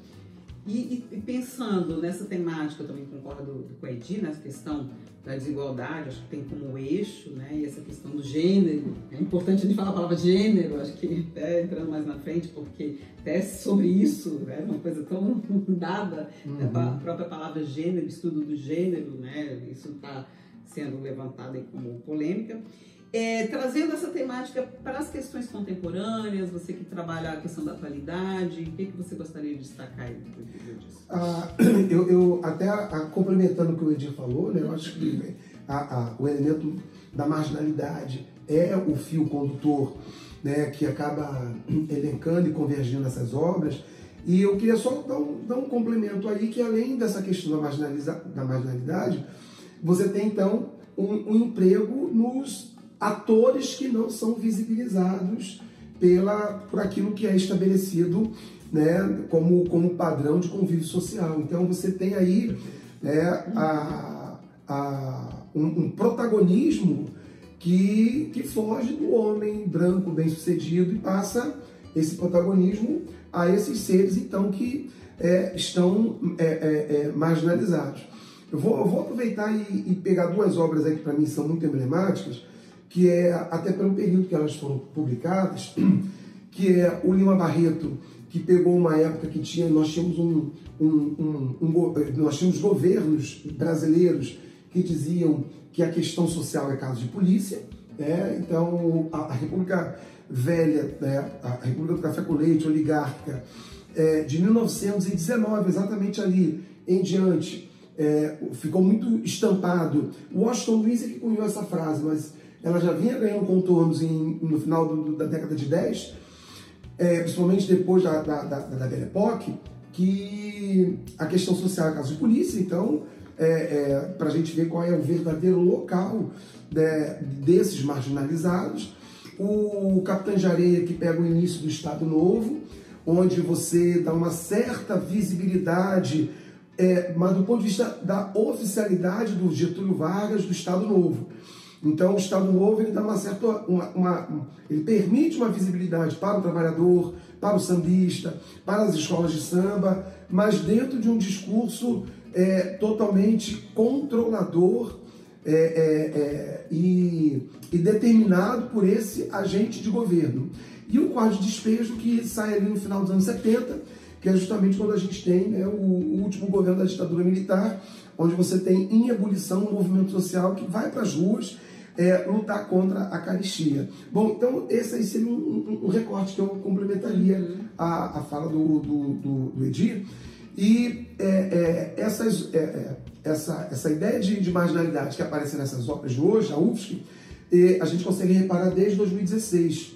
E, 0.65 1.06
e, 1.12 1.21
pensando 1.25 2.01
nessa 2.01 2.23
temática, 2.23 2.84
eu 2.84 2.88
também 2.88 3.06
concordo 3.06 3.65
com 3.79 3.86
a 3.86 3.91
Edi, 3.91 4.21
nessa 4.21 4.39
questão 4.39 4.89
da 5.25 5.36
desigualdade, 5.36 6.10
acho 6.10 6.21
que 6.23 6.29
tem 6.29 6.43
como 6.43 6.77
eixo, 6.77 7.32
né, 7.32 7.49
e 7.53 7.65
essa 7.65 7.82
questão 7.82 8.12
do 8.12 8.21
gênero. 8.21 8.93
É 9.12 9.17
importante 9.17 9.63
a 9.63 9.65
gente 9.65 9.75
falar 9.75 9.89
a 9.89 9.93
palavra 9.93 10.17
gênero, 10.17 10.79
acho 10.79 10.93
que 10.93 11.27
até 11.32 11.63
entrando 11.63 11.89
mais 11.89 12.06
na 12.06 12.15
frente, 12.15 12.49
porque 12.49 12.97
até 13.19 13.41
sobre 13.41 13.88
isso, 13.88 14.41
é 14.47 14.58
né, 14.58 14.65
uma 14.65 14.79
coisa 14.79 15.03
tão 15.03 15.41
dada, 15.67 16.29
uhum. 16.45 16.69
a 16.73 16.99
própria 17.01 17.27
palavra 17.27 17.63
gênero, 17.63 18.06
estudo 18.06 18.41
do 18.41 18.56
gênero, 18.56 19.12
né, 19.12 19.62
isso 19.71 19.89
está 19.89 20.25
sendo 20.65 21.02
levantada 21.02 21.60
como 21.71 21.99
polêmica. 21.99 22.60
É, 23.12 23.45
trazendo 23.45 23.93
essa 23.93 24.08
temática 24.08 24.63
para 24.84 24.97
as 24.97 25.10
questões 25.10 25.47
contemporâneas, 25.47 26.49
você 26.49 26.73
que 26.73 26.84
trabalha 26.84 27.34
a 27.34 27.36
questão 27.38 27.63
da 27.63 27.73
atualidade, 27.73 28.63
o 28.63 28.71
que, 28.71 28.88
que 28.88 28.97
você 28.97 29.13
gostaria 29.13 29.54
de 29.54 29.60
destacar 29.60 30.08
aí? 30.08 30.17
Ah, 31.10 31.47
eu, 31.91 32.10
eu, 32.10 32.39
até 32.43 32.67
a, 32.67 33.02
complementando 33.12 33.73
o 33.73 33.78
que 33.78 33.86
o 33.86 33.91
Edir 33.91 34.13
falou, 34.13 34.52
né, 34.52 34.62
eu 34.62 34.71
acho 34.71 34.97
que 34.97 35.36
a, 35.67 36.15
o 36.17 36.28
elemento 36.28 36.76
da 37.13 37.28
marginalidade 37.28 38.28
é 38.47 38.76
o 38.76 38.95
fio 38.95 39.30
condutor 39.30 39.95
né, 40.43 40.71
que 40.71 40.86
acaba 40.86 41.54
elencando 41.89 42.49
e 42.49 42.52
convergindo 42.52 43.08
essas 43.08 43.34
obras. 43.34 43.84
E 44.26 44.41
eu 44.41 44.58
queria 44.58 44.76
só 44.76 45.04
dar 45.08 45.17
um, 45.17 45.45
dar 45.45 45.56
um 45.56 45.69
complemento 45.69 46.28
aí, 46.30 46.47
que 46.47 46.62
além 46.62 46.97
dessa 46.97 47.21
questão 47.21 47.52
da, 47.52 47.58
marginaliza, 47.58 48.21
da 48.34 48.43
marginalidade, 48.43 49.26
você 49.83 50.07
tem 50.07 50.27
então 50.27 50.69
um, 50.97 51.31
um 51.31 51.35
emprego 51.35 52.09
nos 52.13 52.73
atores 52.99 53.75
que 53.75 53.87
não 53.89 54.09
são 54.09 54.35
visibilizados 54.35 55.61
pela, 55.99 56.65
por 56.69 56.79
aquilo 56.79 57.11
que 57.11 57.27
é 57.27 57.35
estabelecido 57.35 58.31
né, 58.71 59.25
como, 59.29 59.65
como 59.65 59.91
padrão 59.91 60.39
de 60.39 60.47
convívio 60.47 60.85
social. 60.85 61.39
Então 61.39 61.67
você 61.67 61.91
tem 61.91 62.15
aí 62.15 62.57
né, 63.01 63.21
a, 63.55 64.39
a, 64.67 65.29
um, 65.53 65.65
um, 65.65 65.89
protagonismo 65.91 67.09
que, 67.59 68.31
que 68.33 68.43
foge 68.43 68.93
do 68.93 69.13
homem 69.13 69.67
branco 69.67 70.09
bem-sucedido 70.11 70.93
e 70.93 70.99
passa 70.99 71.55
esse 71.95 72.15
protagonismo 72.15 73.03
a 73.31 73.49
esses 73.49 73.79
seres 73.79 74.17
então 74.17 74.51
que 74.51 74.89
é, 75.19 75.53
estão 75.55 76.17
é, 76.37 76.45
é, 76.45 77.05
é 77.05 77.11
marginalizados. 77.15 78.01
Eu 78.53 78.59
vou, 78.59 78.77
eu 78.77 78.85
vou 78.85 79.01
aproveitar 79.01 79.51
e, 79.51 79.83
e, 79.87 79.95
pegar 79.95 80.27
duas 80.27 80.57
obras 80.57 80.85
aí 80.85 80.97
que 80.97 81.01
para 81.01 81.13
mim 81.13 81.25
são 81.25 81.47
muito 81.47 81.65
emblemáticas, 81.65 82.45
que 82.87 83.09
é 83.09 83.33
até 83.33 83.71
pelo 83.71 83.95
período 83.95 84.27
que 84.27 84.35
elas 84.35 84.55
foram 84.55 84.77
publicadas, 84.93 85.73
que 86.51 86.79
é 86.79 87.01
o 87.03 87.11
Lima 87.11 87.35
Barreto, 87.35 87.97
que 88.29 88.37
pegou 88.37 88.77
uma 88.77 88.95
época 88.95 89.25
que 89.25 89.39
tinha, 89.39 89.67
nós 89.67 89.91
tínhamos 89.91 90.19
um, 90.19 90.51
um, 90.79 90.87
um, 90.87 91.55
um 91.63 91.93
nós 92.15 92.37
tínhamos 92.37 92.59
governos 92.59 93.41
brasileiros 93.57 94.37
que 94.69 94.83
diziam 94.83 95.45
que 95.71 95.81
a 95.81 95.89
questão 95.89 96.27
social 96.27 96.71
é 96.71 96.75
caso 96.75 97.01
de 97.01 97.07
polícia, 97.07 97.59
né? 97.97 98.39
então 98.39 99.09
a, 99.11 99.17
a 99.17 99.33
República 99.33 99.97
Velha, 100.29 100.95
né? 101.01 101.31
a 101.41 101.65
República 101.65 101.95
do 101.95 102.01
Café 102.03 102.21
com 102.21 102.35
Leite, 102.35 102.67
oligárquica, 102.67 103.43
é, 103.95 104.21
de 104.21 104.39
1919, 104.39 105.69
exatamente 105.69 106.21
ali 106.21 106.63
em 106.87 107.01
diante, 107.01 107.72
é, 107.97 108.38
ficou 108.53 108.82
muito 108.82 109.23
estampado. 109.23 110.12
Washington 110.34 110.75
Luiz 110.77 111.03
é 111.03 111.08
que 111.08 111.19
cunhou 111.19 111.45
essa 111.45 111.63
frase, 111.63 112.03
mas 112.03 112.34
ela 112.63 112.79
já 112.79 112.93
vinha 112.93 113.17
ganhando 113.17 113.45
contornos 113.45 114.01
em, 114.01 114.39
no 114.41 114.60
final 114.60 114.88
do, 114.88 115.15
da 115.15 115.25
década 115.25 115.53
de 115.53 115.65
10, 115.65 116.13
é, 116.97 117.19
principalmente 117.21 117.67
depois 117.67 118.03
da, 118.03 118.21
da, 118.21 118.43
da, 118.43 118.60
da 118.60 118.88
Belle 118.88 119.03
Époque, 119.03 119.53
que 119.91 120.97
a 121.17 121.25
questão 121.25 121.56
social 121.56 121.89
é 121.89 121.91
caso 121.93 122.13
de 122.13 122.19
polícia, 122.19 122.60
então, 122.60 123.03
é, 123.38 123.45
é, 123.45 123.99
para 124.17 124.27
a 124.27 124.32
gente 124.32 124.56
ver 124.56 124.67
qual 124.67 124.84
é 124.84 124.95
o 124.95 125.01
verdadeiro 125.01 125.60
local 125.60 126.32
né, 126.71 127.19
desses 127.21 127.84
marginalizados. 127.84 128.95
O 129.38 130.01
Capitã 130.03 130.36
de 130.36 130.45
Areia, 130.45 130.84
que 130.84 130.93
pega 130.93 131.21
o 131.21 131.25
início 131.25 131.62
do 131.62 131.67
Estado 131.67 132.06
Novo, 132.06 132.60
onde 133.06 133.41
você 133.41 133.99
dá 133.99 134.13
uma 134.13 134.32
certa 134.32 134.95
visibilidade, 134.97 136.29
é, 136.77 137.13
mas 137.15 137.36
do 137.36 137.43
ponto 137.43 137.62
de 137.62 137.67
vista 137.67 137.99
da 138.03 138.31
oficialidade 138.33 139.33
do 139.33 139.53
Getúlio 139.53 139.95
Vargas 139.95 140.43
do 140.43 140.51
Estado 140.51 140.88
Novo. 140.88 141.27
Então, 141.83 142.13
o 142.15 142.17
Estado 142.17 142.51
Novo 142.51 142.81
ele 142.81 142.91
dá 142.91 143.01
uma 143.01 143.17
certa, 143.17 143.45
uma, 143.67 143.89
uma, 143.89 144.47
ele 144.69 144.83
permite 144.83 145.36
uma 145.36 145.49
visibilidade 145.49 146.15
para 146.15 146.39
o 146.39 146.41
trabalhador, 146.41 147.13
para 147.41 147.57
o 147.57 147.59
sambista, 147.59 148.39
para 148.65 148.83
as 148.83 148.95
escolas 148.95 149.33
de 149.33 149.41
samba, 149.41 150.07
mas 150.29 150.62
dentro 150.62 150.99
de 150.99 151.09
um 151.09 151.17
discurso 151.17 152.05
é, 152.33 152.62
totalmente 152.79 153.69
controlador 153.75 154.99
é, 155.45 155.51
é, 155.51 156.19
é 156.19 156.67
e, 156.71 157.49
e, 157.69 157.77
determinado 157.77 158.69
por 158.69 158.88
esse 158.88 159.27
agente 159.29 159.83
de 159.83 159.89
governo. 159.89 160.49
E 160.88 160.99
o 160.99 161.09
quadro 161.09 161.38
de 161.38 161.45
despejo 161.45 161.97
que 161.97 162.25
sai 162.25 162.55
ali 162.55 162.69
no 162.69 162.79
final 162.79 163.01
dos 163.01 163.12
anos 163.12 163.25
70, 163.25 163.81
que 164.23 164.29
é 164.29 164.33
justamente 164.33 164.77
quando 164.77 164.93
a 164.93 164.97
gente 164.97 165.21
tem 165.21 165.49
né, 165.49 165.67
o, 165.67 165.69
o 165.69 166.23
último 166.23 166.47
governo 166.47 166.79
da 166.79 166.86
ditadura 166.86 167.25
militar, 167.25 167.83
onde 168.17 168.33
você 168.33 168.57
tem 168.57 168.83
em 168.89 169.09
ebulição 169.09 169.65
um 169.65 169.73
movimento 169.73 170.12
social 170.12 170.55
que 170.55 170.65
vai 170.65 170.89
para 170.89 171.01
as 171.01 171.13
ruas 171.13 171.57
é, 171.97 172.25
lutar 172.25 172.69
contra 172.69 173.01
a 173.01 173.19
caristia. 173.19 173.89
Bom, 174.12 174.36
então 174.38 174.65
esse 174.69 174.95
aí 174.95 175.03
seria 175.03 175.27
um, 175.27 175.36
um, 175.36 175.81
um 175.83 175.88
recorte 175.89 176.36
que 176.36 176.39
eu 176.39 176.47
complementaria 176.47 177.38
uhum. 177.38 177.57
a, 177.77 178.19
a 178.19 178.23
fala 178.23 178.47
do, 178.47 178.79
do, 178.79 179.09
do, 179.09 179.45
do 179.49 179.65
Edir. 179.65 180.05
E 180.57 181.07
é, 181.19 181.25
é, 181.25 181.93
essas, 181.97 182.53
é, 182.53 182.57
é, 182.57 182.95
essa, 183.25 183.67
essa 183.69 183.91
ideia 183.91 184.21
de, 184.21 184.39
de, 184.39 184.51
marginalidade 184.51 185.17
que 185.17 185.21
aparece 185.21 185.57
nessas 185.57 185.89
obras 185.89 186.13
de 186.13 186.21
hoje, 186.21 186.53
a 186.53 186.57
UFSC, 186.57 187.01
a 187.81 187.86
gente 187.86 188.03
consegue 188.03 188.33
reparar 188.33 188.69
desde 188.69 188.95
2016, 188.97 189.95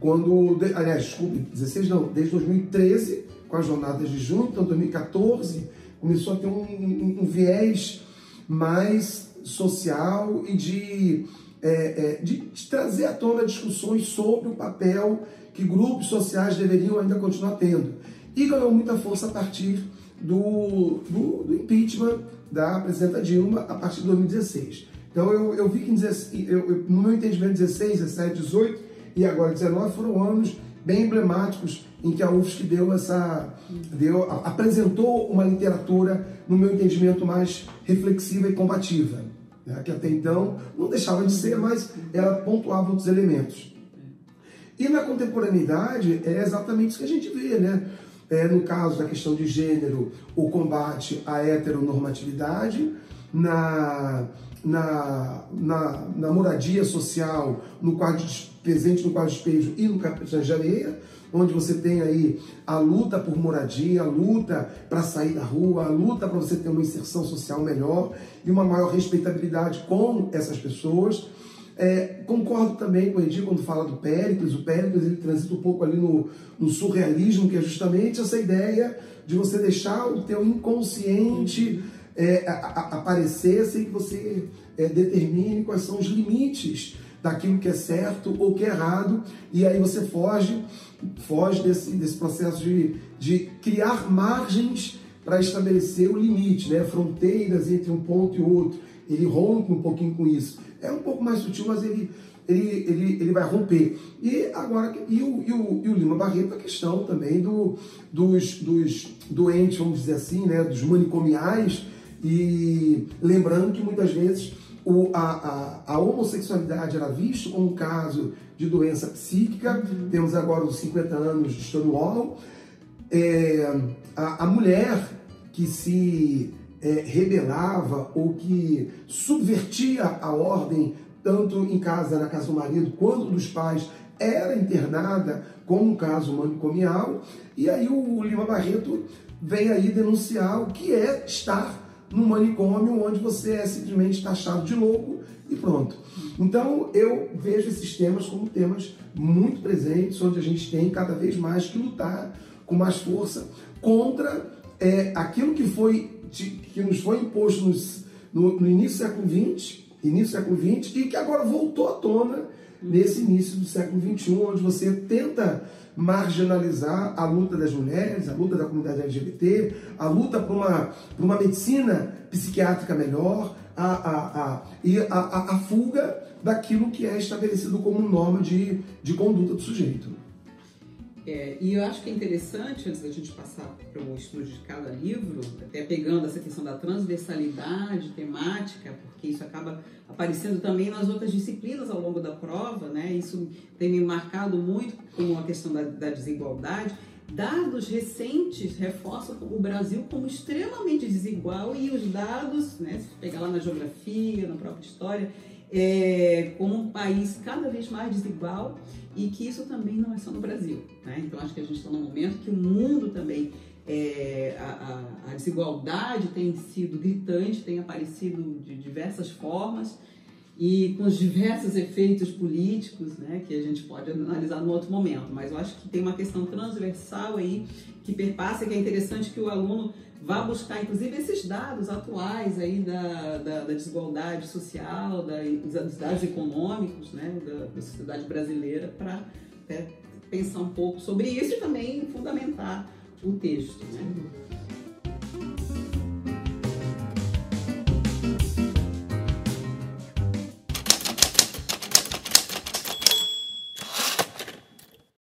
quando, 0.00 0.58
aliás, 0.74 1.04
desculpe, 1.04 1.38
16 1.52 1.88
não, 1.88 2.12
desde 2.12 2.32
2013, 2.32 3.24
com 3.48 3.56
as 3.56 3.66
jornadas 3.66 4.08
de 4.10 4.18
junho, 4.18 4.48
então 4.52 4.64
2014, 4.64 5.68
começou 6.00 6.34
a 6.34 6.36
ter 6.36 6.46
um, 6.46 6.62
um, 6.62 7.18
um 7.22 7.26
viés 7.26 8.02
mais 8.46 9.28
social 9.42 10.44
e 10.46 10.56
de, 10.56 11.26
é, 11.62 11.68
é, 11.70 12.20
de, 12.22 12.38
de, 12.40 12.66
trazer 12.68 13.06
à 13.06 13.12
tona 13.12 13.44
discussões 13.44 14.06
sobre 14.06 14.48
o 14.48 14.54
papel 14.54 15.22
que 15.54 15.64
grupos 15.64 16.06
sociais 16.06 16.56
deveriam 16.56 16.98
ainda 16.98 17.16
continuar 17.16 17.52
tendo. 17.52 17.94
E 18.36 18.46
ganhou 18.46 18.70
muita 18.70 18.96
força 18.96 19.26
a 19.26 19.30
partir 19.30 19.82
do, 20.20 21.00
do, 21.08 21.44
do 21.44 21.54
impeachment 21.54 22.20
da 22.50 22.80
presidenta 22.80 23.20
Dilma 23.20 23.62
a 23.62 23.74
partir 23.74 24.02
de 24.02 24.06
2016. 24.06 24.86
Então 25.10 25.32
eu, 25.32 25.54
eu 25.54 25.68
vi 25.68 25.80
que 25.80 25.90
eu, 26.46 26.58
eu, 26.58 26.84
no 26.88 27.02
meu 27.02 27.14
entendimento 27.14 27.52
16, 27.54 28.00
17, 28.00 28.40
18 28.40 28.80
e 29.16 29.24
agora 29.24 29.52
19 29.52 29.96
foram 29.96 30.22
anos 30.22 30.56
bem 30.88 31.02
emblemáticos 31.02 31.86
em 32.02 32.12
que 32.12 32.22
a 32.22 32.30
UFSC 32.30 32.62
deu 32.62 32.94
essa 32.94 33.52
deu, 33.92 34.22
apresentou 34.42 35.30
uma 35.30 35.44
literatura 35.44 36.26
no 36.48 36.56
meu 36.56 36.72
entendimento 36.72 37.26
mais 37.26 37.68
reflexiva 37.84 38.48
e 38.48 38.54
combativa 38.54 39.18
né, 39.68 39.82
que 39.84 39.90
até 39.90 40.08
então 40.08 40.58
não 40.76 40.88
deixava 40.88 41.24
de 41.26 41.32
ser, 41.32 41.58
mas 41.58 41.92
ela 42.14 42.36
pontuava 42.36 42.88
outros 42.88 43.06
elementos. 43.06 43.76
E 44.78 44.88
na 44.88 45.02
contemporaneidade 45.02 46.22
é 46.24 46.42
exatamente 46.42 46.90
isso 46.90 46.98
que 46.98 47.04
a 47.04 47.08
gente 47.08 47.28
vê, 47.28 47.58
né? 47.58 47.82
É, 48.30 48.46
no 48.46 48.62
caso 48.62 48.98
da 48.98 49.04
questão 49.04 49.34
de 49.34 49.46
gênero, 49.46 50.12
o 50.36 50.50
combate 50.50 51.22
à 51.26 51.42
heteronormatividade, 51.42 52.94
na, 53.32 54.26
na, 54.64 55.44
na, 55.52 56.06
na 56.16 56.32
moradia 56.32 56.84
social, 56.84 57.60
no 57.80 57.96
quadro 57.96 58.24
presente 58.62 59.02
no 59.02 59.12
quadro 59.12 59.30
de 59.30 59.36
despejo 59.36 59.74
e 59.76 59.88
no 59.88 59.98
de 60.42 60.52
areia, 60.52 60.98
onde 61.32 61.52
você 61.52 61.74
tem 61.74 62.02
aí 62.02 62.40
a 62.66 62.78
luta 62.78 63.18
por 63.18 63.36
moradia, 63.36 64.02
a 64.02 64.06
luta 64.06 64.68
para 64.88 65.02
sair 65.02 65.34
da 65.34 65.42
rua, 65.42 65.86
a 65.86 65.88
luta 65.88 66.28
para 66.28 66.38
você 66.38 66.56
ter 66.56 66.68
uma 66.68 66.80
inserção 66.80 67.24
social 67.24 67.60
melhor 67.62 68.12
e 68.44 68.50
uma 68.50 68.64
maior 68.64 68.92
respeitabilidade 68.92 69.84
com 69.88 70.28
essas 70.32 70.58
pessoas. 70.58 71.28
É, 71.76 72.22
concordo 72.26 72.74
também 72.74 73.12
com 73.12 73.20
o 73.20 73.22
Edir 73.22 73.44
quando 73.44 73.62
fala 73.62 73.84
do 73.84 73.98
Péricles. 73.98 74.52
O 74.52 74.64
Péricles 74.64 75.04
ele 75.04 75.16
transita 75.16 75.54
um 75.54 75.62
pouco 75.62 75.84
ali 75.84 75.96
no, 75.96 76.28
no, 76.58 76.68
surrealismo, 76.68 77.48
que 77.48 77.56
é 77.56 77.62
justamente 77.62 78.20
essa 78.20 78.36
ideia 78.36 78.98
de 79.24 79.36
você 79.36 79.58
deixar 79.58 80.06
o 80.08 80.22
teu 80.22 80.44
inconsciente 80.44 81.80
é, 82.18 82.48
a, 82.48 82.52
a, 82.52 82.98
aparecer 82.98 83.64
sem 83.64 83.84
que 83.84 83.90
você 83.90 84.44
é, 84.76 84.88
determine 84.88 85.64
quais 85.64 85.82
são 85.82 86.00
os 86.00 86.06
limites 86.06 86.96
daquilo 87.22 87.58
que 87.58 87.68
é 87.68 87.72
certo 87.72 88.34
ou 88.38 88.54
que 88.54 88.64
é 88.64 88.68
errado, 88.68 89.22
e 89.52 89.64
aí 89.64 89.78
você 89.78 90.02
foge, 90.02 90.64
foge 91.26 91.62
desse, 91.62 91.92
desse 91.92 92.16
processo 92.16 92.62
de, 92.62 92.96
de 93.18 93.50
criar 93.62 94.10
margens 94.10 94.98
para 95.24 95.40
estabelecer 95.40 96.10
o 96.10 96.18
limite, 96.18 96.70
né? 96.72 96.84
fronteiras 96.84 97.70
entre 97.70 97.90
um 97.90 98.00
ponto 98.00 98.36
e 98.36 98.42
outro. 98.42 98.80
Ele 99.08 99.24
rompe 99.24 99.72
um 99.72 99.80
pouquinho 99.80 100.14
com 100.14 100.26
isso. 100.26 100.58
É 100.80 100.90
um 100.90 100.98
pouco 100.98 101.22
mais 101.22 101.40
sutil, 101.40 101.66
mas 101.68 101.82
ele, 101.82 102.10
ele, 102.48 102.68
ele, 102.88 103.12
ele 103.20 103.32
vai 103.32 103.42
romper. 103.42 103.98
E 104.22 104.46
agora, 104.54 104.96
e 105.08 105.22
o, 105.22 105.42
e 105.46 105.52
o, 105.52 105.82
e 105.84 105.88
o 105.88 105.94
Lima 105.94 106.14
Barreto, 106.14 106.54
a 106.54 106.58
questão 106.58 107.04
também 107.04 107.40
do, 107.40 107.76
dos, 108.12 108.54
dos 108.54 109.14
doentes, 109.28 109.78
vamos 109.78 110.00
dizer 110.00 110.14
assim, 110.14 110.46
né? 110.46 110.64
dos 110.64 110.82
manicomiais, 110.82 111.84
e 112.22 113.08
lembrando 113.22 113.72
que 113.72 113.82
muitas 113.82 114.12
vezes 114.12 114.52
o, 114.84 115.10
a, 115.12 115.82
a, 115.86 115.92
a, 115.94 115.98
homossexualidade 115.98 116.96
era 116.96 117.08
vista 117.08 117.50
como 117.50 117.72
um 117.72 117.74
caso 117.74 118.32
de 118.56 118.66
doença 118.66 119.08
psíquica. 119.08 119.84
Uhum. 119.86 120.08
Temos 120.10 120.34
agora 120.34 120.64
os 120.64 120.76
50 120.76 121.14
anos 121.14 121.52
de 121.52 121.62
Stonewall. 121.62 122.38
É, 123.10 123.80
a, 124.16 124.44
a, 124.44 124.46
mulher 124.46 125.08
que 125.52 125.66
se 125.66 126.54
é, 126.80 127.02
rebelava 127.06 128.10
ou 128.14 128.34
que 128.34 128.90
subvertia 129.06 130.04
a 130.04 130.32
ordem, 130.32 130.94
tanto 131.22 131.64
em 131.64 131.78
casa, 131.78 132.18
na 132.18 132.26
casa 132.26 132.46
do 132.46 132.54
marido, 132.54 132.92
quanto 132.92 133.26
dos 133.26 133.46
pais, 133.46 133.88
era 134.18 134.56
internada 134.56 135.44
como 135.66 135.92
um 135.92 135.96
caso 135.96 136.32
manicomial. 136.32 137.22
E 137.56 137.68
aí 137.68 137.86
o 137.88 138.22
Lima 138.24 138.44
Barreto 138.44 139.04
vem 139.40 139.70
aí 139.70 139.90
denunciar 139.90 140.62
o 140.62 140.66
que 140.66 140.92
é 140.92 141.24
estar 141.26 141.87
num 142.10 142.26
manicômio 142.26 143.04
onde 143.04 143.18
você 143.18 143.54
é 143.54 143.66
simplesmente 143.66 144.22
taxado 144.22 144.64
de 144.64 144.74
louco 144.74 145.20
e 145.48 145.56
pronto. 145.56 145.96
Então 146.38 146.90
eu 146.94 147.30
vejo 147.34 147.68
esses 147.68 147.96
temas 147.96 148.26
como 148.26 148.48
temas 148.48 148.94
muito 149.14 149.60
presentes, 149.60 150.20
onde 150.20 150.38
a 150.38 150.42
gente 150.42 150.70
tem 150.70 150.90
cada 150.90 151.14
vez 151.14 151.36
mais 151.36 151.66
que 151.66 151.78
lutar 151.78 152.38
com 152.66 152.74
mais 152.74 152.96
força 152.96 153.48
contra 153.80 154.46
é, 154.78 155.12
aquilo 155.16 155.54
que 155.54 155.64
foi 155.64 156.18
que 156.30 156.82
nos 156.82 157.00
foi 157.00 157.20
imposto 157.20 157.64
nos, 157.64 158.04
no, 158.32 158.60
no, 158.60 158.68
início 158.68 158.98
do 158.98 159.08
século 159.08 159.28
XX, 159.28 159.78
início 160.04 160.26
do 160.26 160.44
século 160.44 160.56
XX, 160.58 160.96
e 160.96 161.02
que 161.04 161.16
agora 161.16 161.44
voltou 161.44 161.88
à 161.88 161.92
tona 161.92 162.44
nesse 162.82 163.20
início 163.20 163.58
do 163.58 163.66
século 163.66 164.00
XXI, 164.00 164.34
onde 164.34 164.62
você 164.62 164.92
tenta 164.92 165.64
marginalizar 165.96 167.14
a 167.16 167.24
luta 167.24 167.56
das 167.56 167.72
mulheres, 167.72 168.28
a 168.28 168.32
luta 168.32 168.56
da 168.56 168.64
comunidade 168.64 169.02
LGBT, 169.02 169.74
a 169.98 170.08
luta 170.08 170.38
por 170.38 170.56
uma, 170.56 170.92
por 171.16 171.24
uma 171.24 171.38
medicina 171.38 172.14
psiquiátrica 172.30 172.94
melhor, 172.94 173.56
a, 173.76 173.86
a, 173.86 174.44
a, 174.44 174.62
e 174.82 174.98
a, 174.98 175.06
a, 175.08 175.56
a 175.56 175.58
fuga 175.60 176.22
daquilo 176.42 176.90
que 176.90 177.06
é 177.06 177.18
estabelecido 177.18 177.78
como 177.78 178.08
norma 178.08 178.40
de, 178.40 178.80
de 179.02 179.14
conduta 179.14 179.54
do 179.54 179.60
sujeito. 179.60 180.17
É, 181.28 181.58
e 181.60 181.74
eu 181.74 181.84
acho 181.84 182.02
que 182.02 182.08
é 182.08 182.12
interessante, 182.14 182.88
antes 182.88 183.02
da 183.02 183.10
gente 183.10 183.32
passar 183.32 183.76
para 183.92 184.02
o 184.02 184.14
estudo 184.14 184.46
de 184.46 184.60
cada 184.60 184.88
livro, 184.88 185.42
até 185.60 185.82
pegando 185.82 186.24
essa 186.24 186.40
questão 186.40 186.64
da 186.64 186.78
transversalidade 186.78 188.12
temática, 188.12 188.94
porque 189.02 189.28
isso 189.28 189.44
acaba 189.44 189.84
aparecendo 190.08 190.58
também 190.58 190.88
nas 190.88 191.06
outras 191.10 191.30
disciplinas 191.30 191.90
ao 191.90 192.00
longo 192.00 192.18
da 192.18 192.30
prova, 192.30 192.88
né? 192.88 193.12
Isso 193.12 193.46
tem 193.78 193.90
me 193.90 194.00
marcado 194.00 194.56
muito 194.56 194.96
com 195.14 195.38
a 195.38 195.42
questão 195.42 195.70
da, 195.70 195.82
da 195.82 196.08
desigualdade. 196.08 196.94
dados 197.30 197.88
recentes 197.88 198.78
reforçam 198.78 199.36
o 199.42 199.60
Brasil 199.60 200.06
como 200.10 200.26
extremamente 200.26 201.04
desigual 201.04 201.76
e 201.76 201.90
os 201.90 202.10
dados, 202.10 202.78
né, 202.78 203.00
se 203.00 203.14
pegar 203.20 203.40
lá 203.40 203.48
na 203.48 203.58
geografia, 203.58 204.48
na 204.48 204.56
própria 204.56 204.86
história, 204.86 205.30
é, 205.72 206.54
como 206.56 206.74
um 206.74 206.90
país 206.90 207.40
cada 207.44 207.68
vez 207.68 207.90
mais 207.90 208.14
desigual 208.14 208.78
e 209.16 209.28
que 209.28 209.46
isso 209.46 209.64
também 209.64 209.96
não 209.96 210.14
é 210.14 210.18
só 210.18 210.30
no 210.30 210.40
Brasil. 210.40 210.82
Né? 211.04 211.22
Então 211.26 211.40
acho 211.40 211.52
que 211.54 211.60
a 211.60 211.64
gente 211.64 211.76
está 211.78 211.90
num 211.90 212.02
momento 212.02 212.38
que 212.38 212.50
o 212.50 212.54
mundo 212.54 213.08
também 213.10 213.52
é, 213.86 214.56
a, 214.58 215.30
a, 215.30 215.34
desigualdade 215.34 216.28
tem 216.28 216.54
sido 216.54 216.98
gritante, 216.98 217.62
tem 217.62 217.78
aparecido 217.78 218.60
de 218.60 218.74
diversas 218.76 219.30
formas 219.30 219.98
e 220.58 220.94
com 220.98 221.04
os 221.04 221.16
diversos 221.16 221.74
efeitos 221.76 222.30
políticos, 222.30 223.16
né, 223.16 223.42
que 223.46 223.54
a 223.54 223.62
gente 223.62 223.84
pode 223.84 224.10
analisar 224.10 224.60
no 224.60 224.72
outro 224.72 224.90
momento. 224.90 225.28
Mas 225.32 225.50
eu 225.50 225.56
acho 225.56 225.76
que 225.76 225.88
tem 225.88 226.02
uma 226.02 226.14
questão 226.14 226.44
transversal 226.44 227.36
aí 227.36 227.66
que 228.04 228.12
perpassa, 228.12 228.66
que 228.66 228.74
é 228.74 228.78
interessante 228.78 229.30
que 229.30 229.40
o 229.40 229.48
aluno 229.48 229.94
vá 230.28 230.42
buscar, 230.42 230.82
inclusive, 230.82 231.16
esses 231.16 231.46
dados 231.46 231.88
atuais 231.88 232.58
aí 232.58 232.80
da, 232.80 233.38
da, 233.38 233.60
da 233.60 233.72
desigualdade 233.72 234.46
social, 234.46 235.22
da, 235.22 235.42
dos 235.42 235.96
dados 235.96 236.22
econômicos, 236.22 237.14
né, 237.14 237.40
da, 237.46 237.64
da 237.64 237.80
sociedade 237.80 238.24
brasileira, 238.24 238.88
para 238.98 239.24
é, 239.70 239.86
pensar 240.30 240.58
um 240.58 240.68
pouco 240.68 241.00
sobre 241.00 241.30
isso 241.30 241.54
e 241.54 241.56
também 241.56 242.06
fundamentar 242.08 242.86
o 243.24 243.32
texto. 243.32 243.82
Né? 243.86 244.02